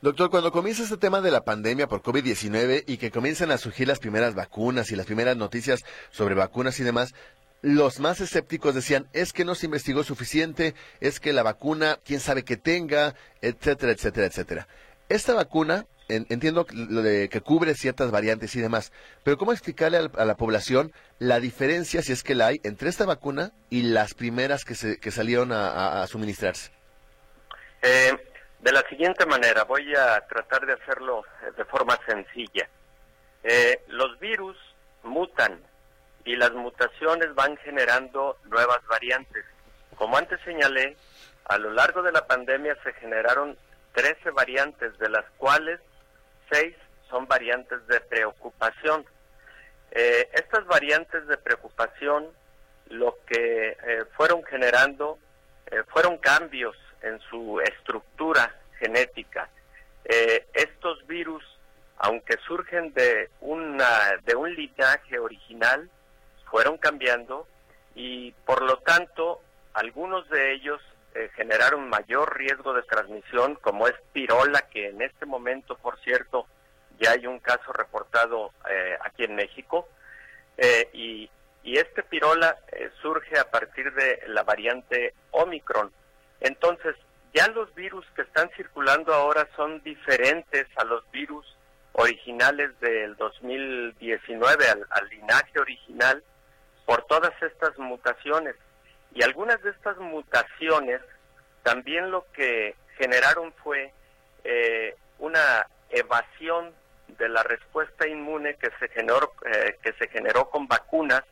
Doctor, 0.02 0.30
cuando 0.30 0.50
comienza 0.50 0.82
este 0.82 0.96
tema 0.96 1.20
de 1.20 1.30
la 1.30 1.44
pandemia 1.44 1.86
por 1.86 2.02
COVID-19 2.02 2.84
y 2.86 2.96
que 2.96 3.10
comienzan 3.10 3.50
a 3.50 3.58
surgir 3.58 3.86
las 3.86 3.98
primeras 3.98 4.34
vacunas 4.34 4.90
y 4.90 4.96
las 4.96 5.04
primeras 5.04 5.36
noticias 5.36 5.80
sobre 6.10 6.34
vacunas 6.34 6.80
y 6.80 6.84
demás, 6.84 7.12
los 7.60 8.00
más 8.00 8.22
escépticos 8.22 8.74
decían, 8.74 9.08
es 9.12 9.34
que 9.34 9.44
no 9.44 9.54
se 9.54 9.66
investigó 9.66 10.02
suficiente, 10.02 10.74
es 11.00 11.20
que 11.20 11.34
la 11.34 11.42
vacuna, 11.42 11.98
quién 12.02 12.20
sabe 12.20 12.44
qué 12.44 12.56
tenga, 12.56 13.14
etcétera, 13.42 13.92
etcétera, 13.92 14.26
etcétera. 14.26 14.68
Esta 15.10 15.34
vacuna 15.34 15.84
entiendo 16.08 16.64
que 16.64 17.42
cubre 17.44 17.74
ciertas 17.74 18.10
variantes 18.10 18.56
y 18.56 18.60
demás, 18.60 18.92
pero 19.22 19.36
¿cómo 19.36 19.52
explicarle 19.52 19.98
a 19.98 20.24
la, 20.24 20.36
población 20.38 20.92
la 21.18 21.40
diferencia, 21.40 22.00
si 22.00 22.12
es 22.12 22.22
que 22.22 22.34
la 22.34 22.46
hay, 22.46 22.60
entre 22.64 22.88
esta 22.88 23.04
vacuna 23.04 23.52
y 23.68 23.82
las 23.82 24.14
primeras 24.14 24.64
que, 24.64 24.74
se, 24.74 24.96
que 24.98 25.10
salieron 25.10 25.52
a, 25.52 26.06
suministrarse? 26.06 26.70
Eh, 27.82 28.12
de 28.60 28.72
la 28.72 28.82
siguiente 28.88 29.24
manera, 29.26 29.64
voy 29.64 29.94
a 29.94 30.20
tratar 30.26 30.66
de 30.66 30.74
hacerlo 30.74 31.24
de 31.56 31.64
forma 31.64 31.98
sencilla. 32.06 32.68
Eh, 33.42 33.82
los 33.88 34.18
virus 34.18 34.56
mutan 35.02 35.60
y 36.24 36.36
las 36.36 36.52
mutaciones 36.52 37.34
van 37.34 37.56
generando 37.58 38.36
nuevas 38.44 38.84
variantes. 38.86 39.44
Como 39.96 40.16
antes 40.16 40.38
señalé, 40.44 40.96
a 41.46 41.58
lo 41.58 41.70
largo 41.70 42.02
de 42.02 42.12
la 42.12 42.26
pandemia 42.26 42.76
se 42.84 42.92
generaron 42.94 43.56
13 43.94 44.30
variantes, 44.30 44.96
de 44.98 45.08
las 45.08 45.24
cuales 45.38 45.80
6 46.52 46.74
son 47.08 47.26
variantes 47.26 47.86
de 47.86 48.00
preocupación. 48.00 49.04
Eh, 49.90 50.28
estas 50.34 50.66
variantes 50.66 51.26
de 51.26 51.36
preocupación 51.36 52.28
lo 52.90 53.18
que 53.26 53.70
eh, 53.70 54.04
fueron 54.16 54.44
generando 54.44 55.18
eh, 55.70 55.82
fueron 55.88 56.18
cambios 56.18 56.76
en 57.02 57.20
su 57.30 57.60
estructura 57.60 58.54
genética. 58.78 59.48
estos 60.04 61.06
virus, 61.06 61.44
aunque 61.98 62.36
surgen 62.46 62.92
de, 62.94 63.28
una, 63.40 64.16
de 64.24 64.34
un 64.34 64.54
linaje 64.54 65.18
original, 65.18 65.88
fueron 66.50 66.78
cambiando 66.78 67.46
y 67.94 68.32
por 68.44 68.62
lo 68.62 68.78
tanto 68.78 69.40
algunos 69.74 70.28
de 70.30 70.52
ellos 70.52 70.80
eh, 71.14 71.28
generaron 71.34 71.88
mayor 71.88 72.36
riesgo 72.36 72.72
de 72.72 72.82
transmisión, 72.82 73.56
como 73.56 73.88
es 73.88 73.94
pirola, 74.12 74.62
que 74.70 74.88
en 74.88 75.02
este 75.02 75.26
momento, 75.26 75.76
por 75.76 75.98
cierto, 76.00 76.46
ya 77.00 77.12
hay 77.12 77.26
un 77.26 77.40
caso 77.40 77.72
reportado 77.72 78.52
eh, 78.68 78.96
aquí 79.04 79.24
en 79.24 79.34
México. 79.34 79.88
Eh, 80.56 80.88
y, 80.92 81.30
y, 81.62 81.78
este 81.78 82.02
pirola 82.02 82.58
surge 83.02 83.38
a 83.38 83.50
partir 83.50 83.92
de 83.94 84.22
la 84.28 84.42
variante 84.42 85.14
Omicron. 85.30 85.90
Entonces, 86.40 86.96
ya 87.34 87.48
los 87.48 87.72
virus 87.74 88.04
que 88.16 88.22
están 88.22 88.50
circulando 88.56 89.14
ahora 89.14 89.48
son 89.56 89.82
diferentes 89.82 90.66
a 90.76 90.84
los 90.84 91.08
virus 91.10 91.46
originales 91.92 92.78
del 92.80 93.16
2019, 93.16 94.68
al, 94.68 94.86
al 94.90 95.08
linaje 95.08 95.58
original, 95.58 96.22
por 96.86 97.04
todas 97.04 97.32
estas 97.42 97.78
mutaciones. 97.78 98.56
Y 99.12 99.22
algunas 99.22 99.62
de 99.62 99.70
estas 99.70 99.96
mutaciones 99.98 101.00
también 101.62 102.10
lo 102.10 102.26
que 102.32 102.74
generaron 102.96 103.52
fue 103.62 103.92
eh, 104.44 104.96
una 105.18 105.66
evasión 105.90 106.72
de 107.18 107.28
la 107.28 107.42
respuesta 107.42 108.06
inmune 108.06 108.54
que 108.56 108.70
se 108.78 108.88
generó, 108.88 109.32
eh, 109.46 109.76
que 109.82 109.92
se 109.94 110.08
generó 110.08 110.48
con 110.48 110.66
vacunas 110.68 111.22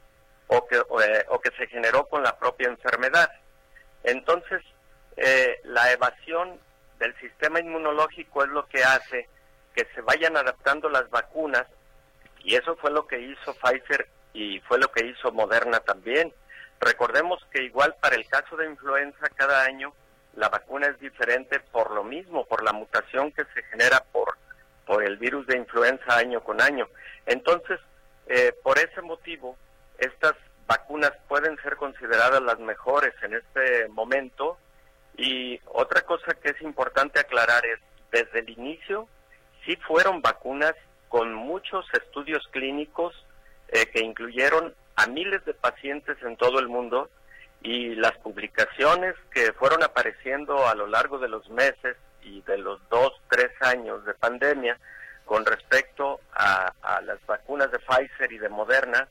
o 0.49 0.67
que, 0.67 0.77
eh, 0.77 1.25
o 1.29 1.41
que 1.41 1.51
se 1.53 1.67
generó 1.69 2.07
con 2.07 2.23
la 2.23 2.39
propia 2.39 2.69
enfermedad. 2.69 3.31
Entonces, 4.03 4.63
la 5.65 5.93
evasión 5.93 6.59
del 6.99 7.15
sistema 7.19 7.61
inmunológico 7.61 8.45
es 8.45 8.51
lo 8.51 8.67
que 8.69 8.83
hace 8.85 9.29
que 9.75 9.87
se 9.95 10.01
vayan 10.01 10.37
adaptando 10.37 10.89
las 10.89 11.09
vacunas 11.11 11.67
y 12.43 12.55
eso 12.55 12.77
fue 12.77 12.91
lo 12.91 13.07
que 13.07 13.21
hizo 13.21 13.55
Pfizer 13.55 14.09
y 14.33 14.61
fue 14.61 14.79
lo 14.79 14.91
que 14.91 15.07
hizo 15.07 15.31
Moderna 15.33 15.81
también. 15.81 16.33
Recordemos 16.81 17.45
que 17.53 17.63
igual 17.63 17.95
para 18.01 18.17
el 18.17 18.27
caso 18.29 18.57
de 18.57 18.67
influenza 18.67 19.29
cada 19.35 19.65
año 19.65 19.93
la 20.35 20.49
vacuna 20.49 20.87
es 20.87 20.99
diferente 21.01 21.61
por 21.61 21.91
lo 21.93 22.05
mismo, 22.05 22.45
por 22.45 22.63
la 22.63 22.73
mutación 22.73 23.33
que 23.33 23.45
se 23.55 23.63
genera 23.65 24.05
por, 24.13 24.37
por 24.87 25.03
el 25.03 25.17
virus 25.17 25.47
de 25.47 25.57
influenza 25.57 26.17
año 26.17 26.43
con 26.43 26.61
año. 26.61 26.89
Entonces, 27.27 27.81
eh, 28.27 28.53
por 28.63 28.79
ese 28.79 29.03
motivo, 29.03 29.57
estas 29.99 30.35
vacunas 30.67 31.13
pueden 31.27 31.57
ser 31.63 31.77
consideradas 31.77 32.41
las 32.43 32.59
mejores 32.61 33.15
en 33.23 33.35
este 33.35 33.89
momento. 33.89 34.59
Y 35.19 35.61
otra 35.67 36.03
cosa 36.03 36.33
que 36.35 36.51
es 36.51 36.63
importante 36.63 37.21
aclarar 37.21 37.67
es, 37.67 37.81
desde 38.11 38.39
el 38.39 38.49
inicio, 38.49 39.07
sí 39.67 39.77
fueron 39.77 40.23
vacunas 40.23 40.75
con 41.09 41.35
muchos 41.35 41.85
estudios 41.93 42.47
clínicos 42.53 43.15
eh, 43.69 43.87
que 43.91 44.01
incluyeron 44.01 44.75
a 44.97 45.07
miles 45.07 45.45
de 45.45 45.53
pacientes 45.55 46.17
en 46.23 46.37
todo 46.37 46.59
el 46.59 46.69
mundo 46.69 47.11
y 47.63 47.95
las 47.97 48.17
publicaciones 48.19 49.15
que 49.33 49.53
fueron 49.53 49.83
apareciendo 49.83 50.67
a 50.67 50.75
lo 50.75 50.87
largo 50.87 51.19
de 51.19 51.29
los 51.29 51.49
meses 51.51 51.97
y 52.23 52.41
de 52.43 52.59
los 52.59 52.81
dos, 52.89 53.13
tres 53.29 53.51
años 53.61 54.05
de 54.05 54.15
pandemia 54.15 54.79
con 55.25 55.45
respecto 55.45 56.21
a, 56.33 56.73
las 57.05 57.25
vacunas 57.27 57.71
de 57.71 57.79
Pfizer 57.79 58.33
y 58.33 58.39
de 58.39 58.49
Moderna 58.49 59.07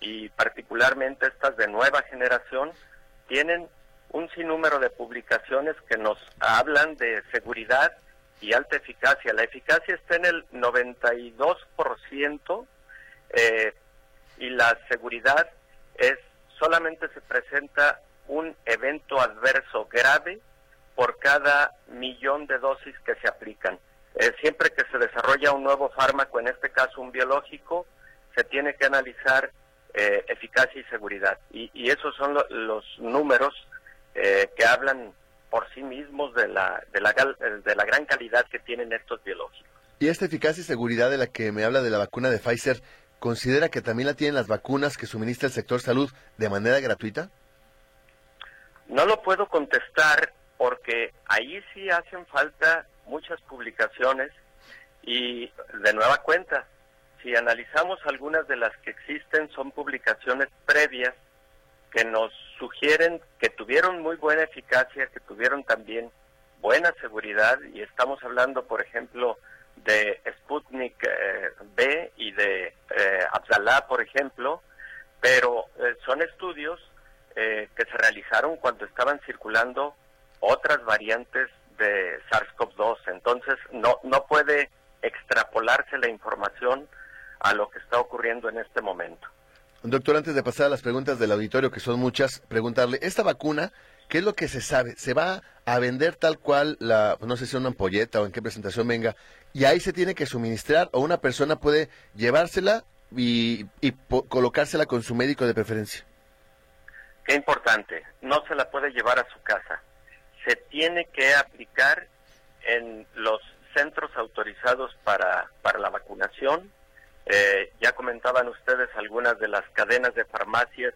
y 0.00 0.28
particularmente 0.30 1.26
estas 1.26 1.56
de 1.56 1.68
nueva 1.68 2.02
generación 2.02 2.72
tienen 3.28 3.68
un 4.10 4.28
sinnúmero 4.30 4.78
de 4.78 4.90
publicaciones 4.90 5.74
que 5.88 5.96
nos 5.96 6.18
hablan 6.40 6.96
de 6.96 7.22
seguridad 7.32 7.92
y 8.40 8.52
alta 8.52 8.76
eficacia. 8.76 9.32
La 9.32 9.44
eficacia 9.44 9.94
está 9.94 10.16
en 10.16 10.26
el 10.26 10.46
92%, 10.50 12.66
eh, 13.30 13.72
y 14.38 14.50
la 14.50 14.78
seguridad 14.88 15.48
es 15.96 16.18
solamente 16.58 17.08
se 17.08 17.20
presenta 17.20 18.00
un 18.26 18.56
evento 18.64 19.20
adverso 19.20 19.86
grave 19.86 20.40
por 20.94 21.18
cada 21.18 21.72
millón 21.88 22.46
de 22.46 22.58
dosis 22.58 22.98
que 23.00 23.14
se 23.16 23.28
aplican. 23.28 23.78
Eh, 24.16 24.32
siempre 24.40 24.70
que 24.70 24.84
se 24.90 24.98
desarrolla 24.98 25.52
un 25.52 25.62
nuevo 25.62 25.90
fármaco, 25.90 26.40
en 26.40 26.48
este 26.48 26.70
caso 26.70 27.00
un 27.00 27.12
biológico, 27.12 27.86
se 28.34 28.44
tiene 28.44 28.74
que 28.74 28.86
analizar 28.86 29.50
eh, 29.94 30.24
eficacia 30.28 30.80
y 30.80 30.84
seguridad. 30.84 31.38
Y, 31.50 31.90
esos 31.90 32.14
son 32.16 32.36
los 32.50 32.84
números 32.98 33.54
eh, 34.14 34.50
que 34.56 34.64
hablan 34.64 35.12
por 35.50 35.68
sí 35.74 35.82
mismos 35.82 36.34
de 36.34 36.48
la, 36.48 36.82
de, 36.92 37.00
la, 37.00 37.12
de 37.64 37.74
la 37.74 37.84
gran 37.84 38.04
calidad 38.04 38.46
que 38.50 38.58
tienen 38.60 38.92
estos 38.92 39.22
biológicos. 39.24 39.68
Y 39.98 40.08
esta 40.08 40.24
eficacia 40.24 40.60
y 40.62 40.64
seguridad 40.64 41.10
de 41.10 41.18
la 41.18 41.26
que 41.26 41.52
me 41.52 41.64
habla 41.64 41.82
de 41.82 41.90
la 41.90 41.98
vacuna 41.98 42.30
de 42.30 42.38
Pfizer, 42.38 42.80
¿considera 43.18 43.68
que 43.68 43.82
también 43.82 44.06
la 44.06 44.14
tienen 44.14 44.34
las 44.34 44.46
vacunas 44.46 44.96
que 44.96 45.06
suministra 45.06 45.48
el 45.48 45.52
sector 45.52 45.80
salud 45.80 46.10
de 46.38 46.48
manera 46.48 46.80
gratuita? 46.80 47.30
No 48.88 49.04
lo 49.04 49.20
puedo 49.22 49.46
contestar 49.48 50.32
porque 50.56 51.12
ahí 51.26 51.62
sí 51.74 51.90
hacen 51.90 52.26
falta 52.26 52.86
muchas 53.06 53.40
publicaciones 53.42 54.30
y 55.02 55.46
de 55.82 55.92
nueva 55.94 56.18
cuenta, 56.18 56.66
si 57.22 57.34
analizamos 57.34 57.98
algunas 58.04 58.46
de 58.48 58.56
las 58.56 58.76
que 58.78 58.90
existen 58.90 59.50
son 59.50 59.70
publicaciones 59.70 60.48
previas 60.66 61.14
que 61.90 62.04
nos 62.04 62.32
sugieren 62.58 63.20
que 63.38 63.48
tuvieron 63.50 64.02
muy 64.02 64.16
buena 64.16 64.42
eficacia, 64.42 65.06
que 65.08 65.20
tuvieron 65.20 65.64
también 65.64 66.10
buena 66.60 66.92
seguridad 67.00 67.58
y 67.72 67.82
estamos 67.82 68.22
hablando, 68.22 68.64
por 68.64 68.80
ejemplo, 68.82 69.38
de 69.76 70.20
Sputnik 70.38 71.02
eh, 71.02 71.50
B 71.74 72.12
y 72.16 72.32
de 72.32 72.66
eh, 72.66 73.24
Abdalá, 73.32 73.86
por 73.86 74.00
ejemplo, 74.00 74.62
pero 75.20 75.66
eh, 75.78 75.96
son 76.04 76.22
estudios 76.22 76.80
que 77.32 77.84
se 77.86 77.96
realizaron 77.96 78.56
cuando 78.56 78.84
estaban 78.84 79.18
circulando 79.24 79.94
otras 80.40 80.84
variantes 80.84 81.48
de 81.78 82.20
SARS-CoV-2. 82.28 82.98
Entonces, 83.06 83.54
no, 83.72 83.98
no 84.02 84.26
puede 84.26 84.68
extrapolarse 85.00 85.96
la 85.96 86.10
información 86.10 86.86
a 87.38 87.54
lo 87.54 87.70
que 87.70 87.78
está 87.78 87.98
ocurriendo 87.98 88.50
en 88.50 88.58
este 88.58 88.82
momento. 88.82 89.26
Doctor, 89.82 90.16
antes 90.16 90.34
de 90.34 90.42
pasar 90.42 90.66
a 90.66 90.68
las 90.70 90.82
preguntas 90.82 91.18
del 91.18 91.32
auditorio, 91.32 91.70
que 91.70 91.80
son 91.80 91.98
muchas, 91.98 92.40
preguntarle, 92.48 92.98
¿esta 93.02 93.22
vacuna 93.22 93.72
¿Qué 94.10 94.18
es 94.18 94.24
lo 94.24 94.34
que 94.34 94.48
se 94.48 94.60
sabe? 94.60 94.96
¿Se 94.96 95.14
va 95.14 95.40
a 95.64 95.78
vender 95.78 96.16
tal 96.16 96.40
cual, 96.40 96.76
la, 96.80 97.16
no 97.20 97.36
sé 97.36 97.46
si 97.46 97.56
una 97.56 97.68
ampolleta 97.68 98.20
o 98.20 98.26
en 98.26 98.32
qué 98.32 98.42
presentación 98.42 98.88
venga, 98.88 99.14
y 99.52 99.64
ahí 99.66 99.78
se 99.78 99.92
tiene 99.92 100.16
que 100.16 100.26
suministrar 100.26 100.90
o 100.92 100.98
una 100.98 101.18
persona 101.18 101.60
puede 101.60 101.88
llevársela 102.16 102.82
y, 103.16 103.66
colocársela 104.28 104.86
con 104.86 105.04
su 105.04 105.14
médico 105.14 105.46
de 105.46 105.54
preferencia? 105.54 106.04
Qué 107.24 107.36
importante, 107.36 108.02
no 108.20 108.44
se 108.48 108.56
la 108.56 108.68
puede 108.68 108.90
llevar 108.90 109.20
a 109.20 109.32
su 109.32 109.40
casa. 109.42 109.80
Se 110.44 110.56
tiene 110.56 111.06
que 111.12 111.32
aplicar 111.36 112.08
en 112.62 113.06
los 113.14 113.40
centros 113.76 114.10
autorizados 114.16 114.92
para 115.04 115.48
la 115.78 115.90
vacunación. 115.90 116.68
Eh, 117.26 117.72
ya 117.80 117.92
comentaban 117.92 118.48
ustedes 118.48 118.88
algunas 118.96 119.38
de 119.38 119.48
las 119.48 119.68
cadenas 119.70 120.14
de 120.14 120.24
farmacias 120.24 120.94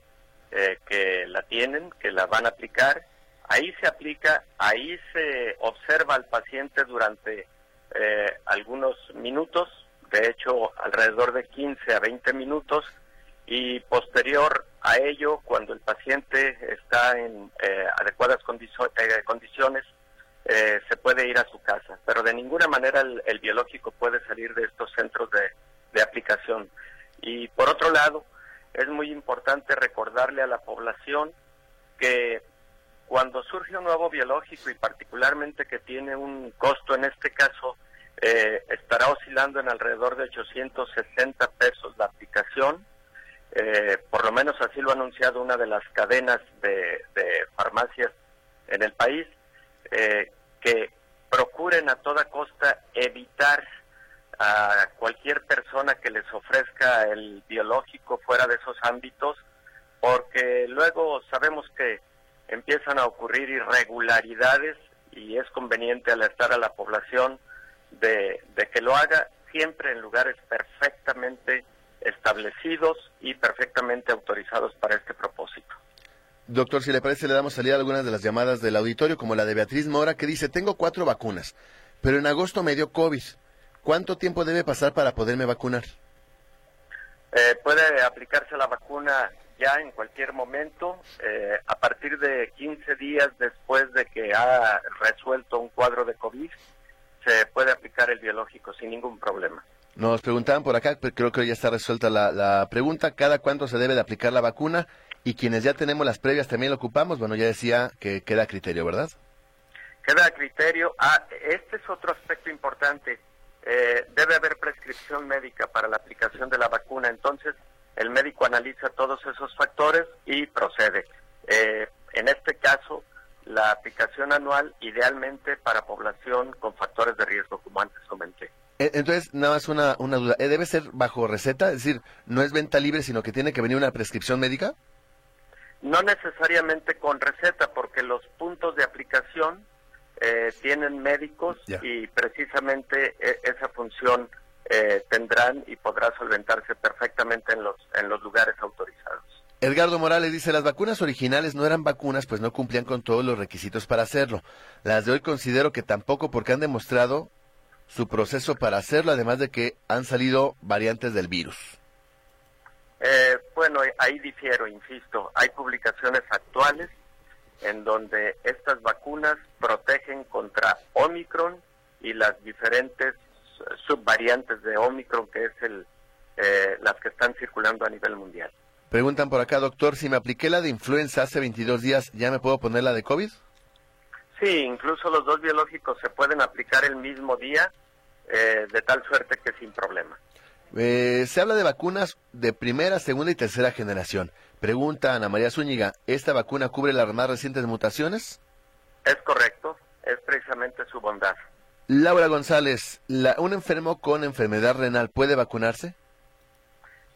eh, 0.51 0.79
que 0.87 1.27
la 1.27 1.43
tienen, 1.43 1.91
que 2.01 2.11
la 2.11 2.27
van 2.27 2.47
a 2.47 2.51
aplicar. 2.51 3.05
Ahí 3.49 3.73
se 3.81 3.87
aplica, 3.87 4.45
ahí 4.59 4.99
se 5.13 5.57
observa 5.61 6.15
al 6.15 6.25
paciente 6.25 6.85
durante 6.85 7.47
eh, 7.95 8.33
algunos 8.47 8.97
minutos, 9.15 9.69
de 10.11 10.29
hecho 10.29 10.73
alrededor 10.83 11.33
de 11.33 11.45
15 11.45 11.95
a 11.95 12.01
20 12.01 12.33
minutos, 12.33 12.85
y 13.47 13.81
posterior 13.81 14.67
a 14.81 14.97
ello, 14.97 15.41
cuando 15.45 15.73
el 15.73 15.81
paciente 15.81 16.59
está 16.73 17.19
en 17.19 17.51
eh, 17.63 17.87
adecuadas 18.01 18.39
condiciones, 18.43 19.85
eh, 20.47 20.81
se 20.89 20.97
puede 20.97 21.27
ir 21.27 21.39
a 21.39 21.49
su 21.51 21.61
casa, 21.63 21.99
pero 22.05 22.23
de 22.23 22.35
ninguna 22.35 22.69
manera 22.69 23.01
el, 23.01 23.39
biológico 23.39 23.91
puede 23.93 24.25
salir 24.27 24.55
de 24.55 24.65
estos 24.65 24.93
centros 24.93 25.31
de, 25.31 25.41
de 25.95 26.03
aplicación. 26.03 26.69
Y 27.23 27.49
por 27.49 27.71
otro 27.71 27.91
lado, 27.91 28.25
es 28.75 28.87
muy 28.89 29.11
importante 29.11 29.75
recordarle 29.75 30.43
a 30.43 30.47
la 30.47 30.59
población 30.59 31.33
que 31.99 32.43
cuando 33.07 33.43
surge 33.45 33.77
un 33.77 33.85
nuevo 33.85 34.11
biológico 34.11 34.71
y 34.71 34.75
particularmente 34.75 35.67
que 35.67 35.79
tiene 35.79 36.17
un 36.17 36.51
costo, 36.59 36.95
en 36.95 37.05
este 37.05 37.31
caso, 37.31 37.77
eh, 38.21 38.65
estará 38.69 39.09
oscilando 39.09 39.61
en 39.61 39.69
alrededor 39.69 40.17
de 40.17 40.25
860 40.25 41.51
pesos 41.53 41.97
la 41.97 42.07
aplicación, 42.07 42.85
eh, 43.53 43.99
por 44.11 44.25
lo 44.25 44.33
menos 44.33 44.57
así 44.61 44.81
lo 44.81 44.91
ha 44.91 44.95
anunciado 44.95 45.41
una 45.41 45.57
de 45.57 45.67
las 45.67 45.83
cadenas 45.93 46.41
de, 46.61 47.03
farmacias 47.55 48.11
en 48.69 48.83
el 48.83 48.93
país, 48.93 49.27
eh, 49.91 50.33
que 50.61 50.91
procuren 51.31 51.89
a 51.89 51.97
toda 51.97 52.25
costa 52.25 52.85
evitar 52.95 53.65
a 54.39 54.89
cualquier 54.99 55.45
persona 55.45 55.95
que 55.97 56.11
les 56.11 56.25
ofrezca 56.33 57.05
el 57.05 57.43
biológico 57.49 58.21
fuera 58.25 58.47
de 58.47 58.57
esos 58.57 58.77
ámbitos, 58.83 59.37
porque 60.01 60.67
luego 60.69 61.23
sabemos 61.31 61.67
que 61.77 62.01
empiezan 62.49 62.99
a 62.99 63.07
ocurrir 63.07 63.49
irregularidades 63.49 64.77
y 65.13 65.37
es 65.37 65.49
conveniente 65.51 66.13
alertar 66.13 66.53
a 66.53 66.59
la 66.59 66.71
población 66.71 67.39
de, 68.01 68.41
que 68.73 68.81
lo 68.81 68.95
haga 68.95 69.29
siempre 69.53 69.93
en 69.93 70.01
lugares 70.01 70.37
perfectamente 70.49 71.65
establecidos 72.01 72.97
y 73.21 73.35
perfectamente 73.35 74.13
autorizados 74.13 74.75
para 74.75 74.97
este 74.97 75.15
propósito. 75.15 75.75
Doctor, 76.47 76.83
si 76.83 76.93
le 76.93 77.01
parece, 77.01 77.27
le 77.27 77.35
damos 77.35 77.55
salida 77.55 77.75
a 77.75 77.79
algunas 77.79 78.05
de 78.05 78.11
las 78.11 78.23
llamadas 78.23 78.61
del 78.61 78.77
auditorio, 78.77 79.17
como 79.17 79.35
la 79.35 79.47
de 79.47 79.55
Beatriz 79.55 79.87
Mora, 79.87 80.15
que 80.15 80.27
dice, 80.27 80.51
tengo 80.51 80.77
cuatro 80.77 81.07
vacunas, 81.07 81.55
pero 82.03 82.19
en 82.19 82.27
agosto 82.27 82.63
me 82.63 82.75
dio 82.75 82.93
COVID. 82.93 83.23
¿Cuánto 83.85 84.17
tiempo 84.17 84.45
debe 84.47 84.65
pasar 84.65 84.95
para 84.95 85.15
poderme 85.15 85.45
vacunar? 85.45 85.85
Eh, 87.33 87.55
puede 87.63 88.03
aplicarse 88.03 88.57
la 88.57 88.67
vacuna 88.67 89.31
ya 89.59 89.75
en 89.81 89.91
cualquier 89.91 90.33
momento, 90.33 91.01
eh, 91.23 91.59
a 91.67 91.79
partir 91.79 92.19
de 92.19 92.51
15 92.57 92.97
días 92.97 93.29
después 93.39 93.93
de 93.93 94.07
que 94.07 94.33
ha 94.33 94.81
resuelto 95.01 95.59
un 95.59 95.69
cuadro 95.69 96.05
de 96.05 96.15
COVID, 96.15 96.51
se 97.25 97.47
puede 97.47 97.73
aplicar 97.73 98.11
el 98.11 98.19
biológico 98.21 98.73
sin 98.73 98.91
ningún 98.91 99.19
problema. 99.19 99.65
Nos 99.97 100.23
preguntaban 100.23 100.65
por 100.65 100.75
acá, 100.75 100.99
pero 101.01 101.15
creo 101.15 101.33
que 101.33 101.47
ya 101.47 101.53
está 101.53 101.71
resuelta 101.71 102.09
la, 102.11 102.67
pregunta, 102.71 103.15
¿cada 103.15 103.39
cuánto 103.39 103.69
se 103.69 103.79
debe 103.79 103.95
de 103.95 104.01
aplicar 104.01 104.33
la 104.33 104.41
vacuna? 104.41 104.89
Y 105.25 105.35
quienes 105.35 105.63
ya 105.63 105.75
tenemos 105.75 106.05
las 106.05 106.19
previas 106.19 106.49
también 106.49 106.71
lo 106.71 106.77
ocupamos, 106.77 107.19
bueno, 107.19 107.35
ya 107.35 107.45
decía 107.45 107.91
que 108.01 108.23
queda 108.23 108.43
a 108.43 108.47
criterio, 108.47 108.85
¿verdad? 108.85 109.09
Queda 110.07 110.27
a 110.27 110.31
criterio. 110.31 110.95
Ah, 110.99 111.25
este 111.49 111.77
es 111.77 111.89
otro 111.89 112.13
aspecto 112.13 112.51
importante. 112.51 113.19
Eh, 113.67 114.07
debe 114.15 114.35
haber 114.35 114.59
prescripción 114.59 115.27
médica 115.27 115.67
para 115.67 115.89
la 115.89 115.97
aplicación 115.97 116.51
de 116.51 116.59
la 116.59 116.69
vacuna. 116.69 117.09
Entonces, 117.09 117.55
el 117.97 118.11
médico 118.11 118.45
analiza 118.45 118.91
todos 118.91 119.21
esos 119.27 119.55
factores 119.57 120.05
y 120.27 120.47
procede. 120.47 121.07
Eh, 121.47 121.89
en 122.13 122.29
este 122.29 122.57
caso, 122.57 123.05
la 123.47 123.71
aplicación 123.71 124.33
anual 124.33 124.75
idealmente 124.81 125.57
para 125.57 125.87
población 125.87 126.53
con 126.59 126.75
factores 126.75 127.17
de 127.17 127.25
riesgo, 127.25 127.59
como 127.59 127.81
antes 127.81 127.99
comenté. 128.09 128.51
Eh, 128.79 128.91
entonces, 128.95 129.33
nada 129.33 129.55
más 129.55 129.69
una, 129.69 129.97
una 129.99 130.17
duda. 130.17 130.37
¿Eh, 130.39 130.49
¿Debe 130.49 130.67
ser 130.67 130.85
bajo 130.93 131.27
receta? 131.27 131.69
Es 131.69 131.85
decir, 131.85 132.01
¿no 132.27 132.43
es 132.43 132.53
venta 132.53 132.81
libre, 132.81 133.03
sino 133.03 133.23
que 133.23 133.33
tiene 133.33 133.53
que 133.53 133.61
venir 133.61 133.77
una 133.77 133.93
prescripción 133.93 134.41
médica? 134.41 134.75
No 135.83 136.03
necesariamente 136.03 136.95
con 136.99 137.21
receta, 137.21 137.73
porque 137.73 138.03
los 138.03 138.27
puntos 138.39 138.75
de 138.75 138.85
aplicación 138.85 139.65
tienen 140.63 141.03
médicos 141.03 141.59
y 141.83 142.07
precisamente 142.09 143.17
esa 143.43 143.69
función 143.69 144.29
eh, 144.71 145.05
tendrán 145.11 145.63
y 145.67 145.77
podrá 145.77 146.11
solventarse 146.17 146.75
perfectamente 146.75 147.53
en 147.53 147.63
los, 147.63 147.77
en 147.95 148.09
los 148.09 148.23
lugares 148.23 148.55
autorizados. 148.61 149.23
Edgardo 149.61 149.99
Morales 149.99 150.33
dice, 150.33 150.53
las 150.53 150.63
vacunas 150.63 151.03
originales 151.03 151.55
no 151.55 151.67
eran 151.67 151.85
vacunas, 151.85 152.27
pues 152.27 152.41
no 152.41 152.53
cumplían 152.53 152.85
con 152.85 153.03
todos 153.03 153.25
los 153.25 153.39
requisitos 153.39 153.87
para 153.87 154.03
hacerlo. 154.03 154.43
Las 154.83 155.05
de 155.05 155.13
hoy 155.13 155.21
considero 155.21 155.73
que 155.73 155.83
tampoco 155.83 156.31
porque 156.31 156.53
han 156.53 156.61
demostrado 156.61 157.29
su 157.87 158.09
proceso 158.09 158.55
para 158.55 158.79
hacerlo, 158.79 159.13
además 159.13 159.39
de 159.39 159.51
que 159.51 159.77
han 159.89 160.05
salido 160.05 160.57
variantes 160.63 161.13
del 161.13 161.29
virus. 161.29 161.79
Eh, 163.01 163.39
bueno, 163.55 163.81
ahí 163.99 164.19
difiero, 164.19 164.67
insisto. 164.67 165.31
Hay 165.35 165.51
publicaciones 165.51 166.23
actuales 166.31 166.89
en 167.63 167.85
donde 167.85 168.37
estas 168.45 168.81
vacunas 168.83 169.37
protegen 169.59 170.25
contra 170.25 170.79
Omicron 170.93 171.61
y 172.01 172.13
las 172.13 172.43
diferentes 172.45 173.15
subvariantes 173.87 174.63
de 174.63 174.77
Omicron, 174.77 175.27
que 175.29 175.45
es 175.45 175.53
el, 175.63 175.87
eh, 176.37 176.77
las 176.83 176.95
que 176.95 177.09
están 177.09 177.35
circulando 177.35 177.87
a 177.87 177.91
nivel 177.91 178.17
mundial. 178.17 178.51
Preguntan 178.91 179.31
por 179.31 179.41
acá, 179.41 179.59
doctor, 179.59 179.97
si 179.97 180.09
me 180.09 180.17
apliqué 180.17 180.51
la 180.51 180.61
de 180.61 180.69
influenza 180.69 181.23
hace 181.23 181.41
22 181.41 181.83
días, 181.83 182.11
¿ya 182.13 182.31
me 182.31 182.39
puedo 182.39 182.59
poner 182.59 182.85
la 182.85 182.93
de 182.93 183.03
COVID? 183.03 183.31
Sí, 184.41 184.59
incluso 184.59 185.11
los 185.11 185.25
dos 185.25 185.41
biológicos 185.41 185.99
se 186.01 186.11
pueden 186.11 186.41
aplicar 186.41 186.85
el 186.85 186.97
mismo 186.97 187.37
día, 187.37 187.73
eh, 188.29 188.67
de 188.71 188.83
tal 188.83 189.03
suerte 189.09 189.39
que 189.45 189.53
sin 189.59 189.73
problema. 189.73 190.19
Eh, 190.77 191.25
se 191.29 191.41
habla 191.41 191.55
de 191.55 191.63
vacunas 191.63 192.17
de 192.33 192.53
primera, 192.53 192.99
segunda 192.99 193.31
y 193.31 193.37
tercera 193.37 193.71
generación. 193.71 194.33
Pregunta 194.61 195.15
Ana 195.15 195.29
María 195.29 195.51
Zúñiga, 195.51 195.93
¿esta 196.07 196.33
vacuna 196.33 196.69
cubre 196.69 196.93
las 196.93 197.13
más 197.13 197.29
recientes 197.29 197.65
mutaciones? 197.67 198.41
Es 199.05 199.17
correcto, 199.17 199.77
es 200.03 200.19
precisamente 200.21 200.85
su 200.91 201.01
bondad. 201.01 201.37
Laura 201.87 202.29
González, 202.29 203.03
¿un 203.37 203.53
enfermo 203.53 204.01
con 204.01 204.25
enfermedad 204.25 204.77
renal 204.77 205.11
puede 205.11 205.35
vacunarse? 205.35 205.95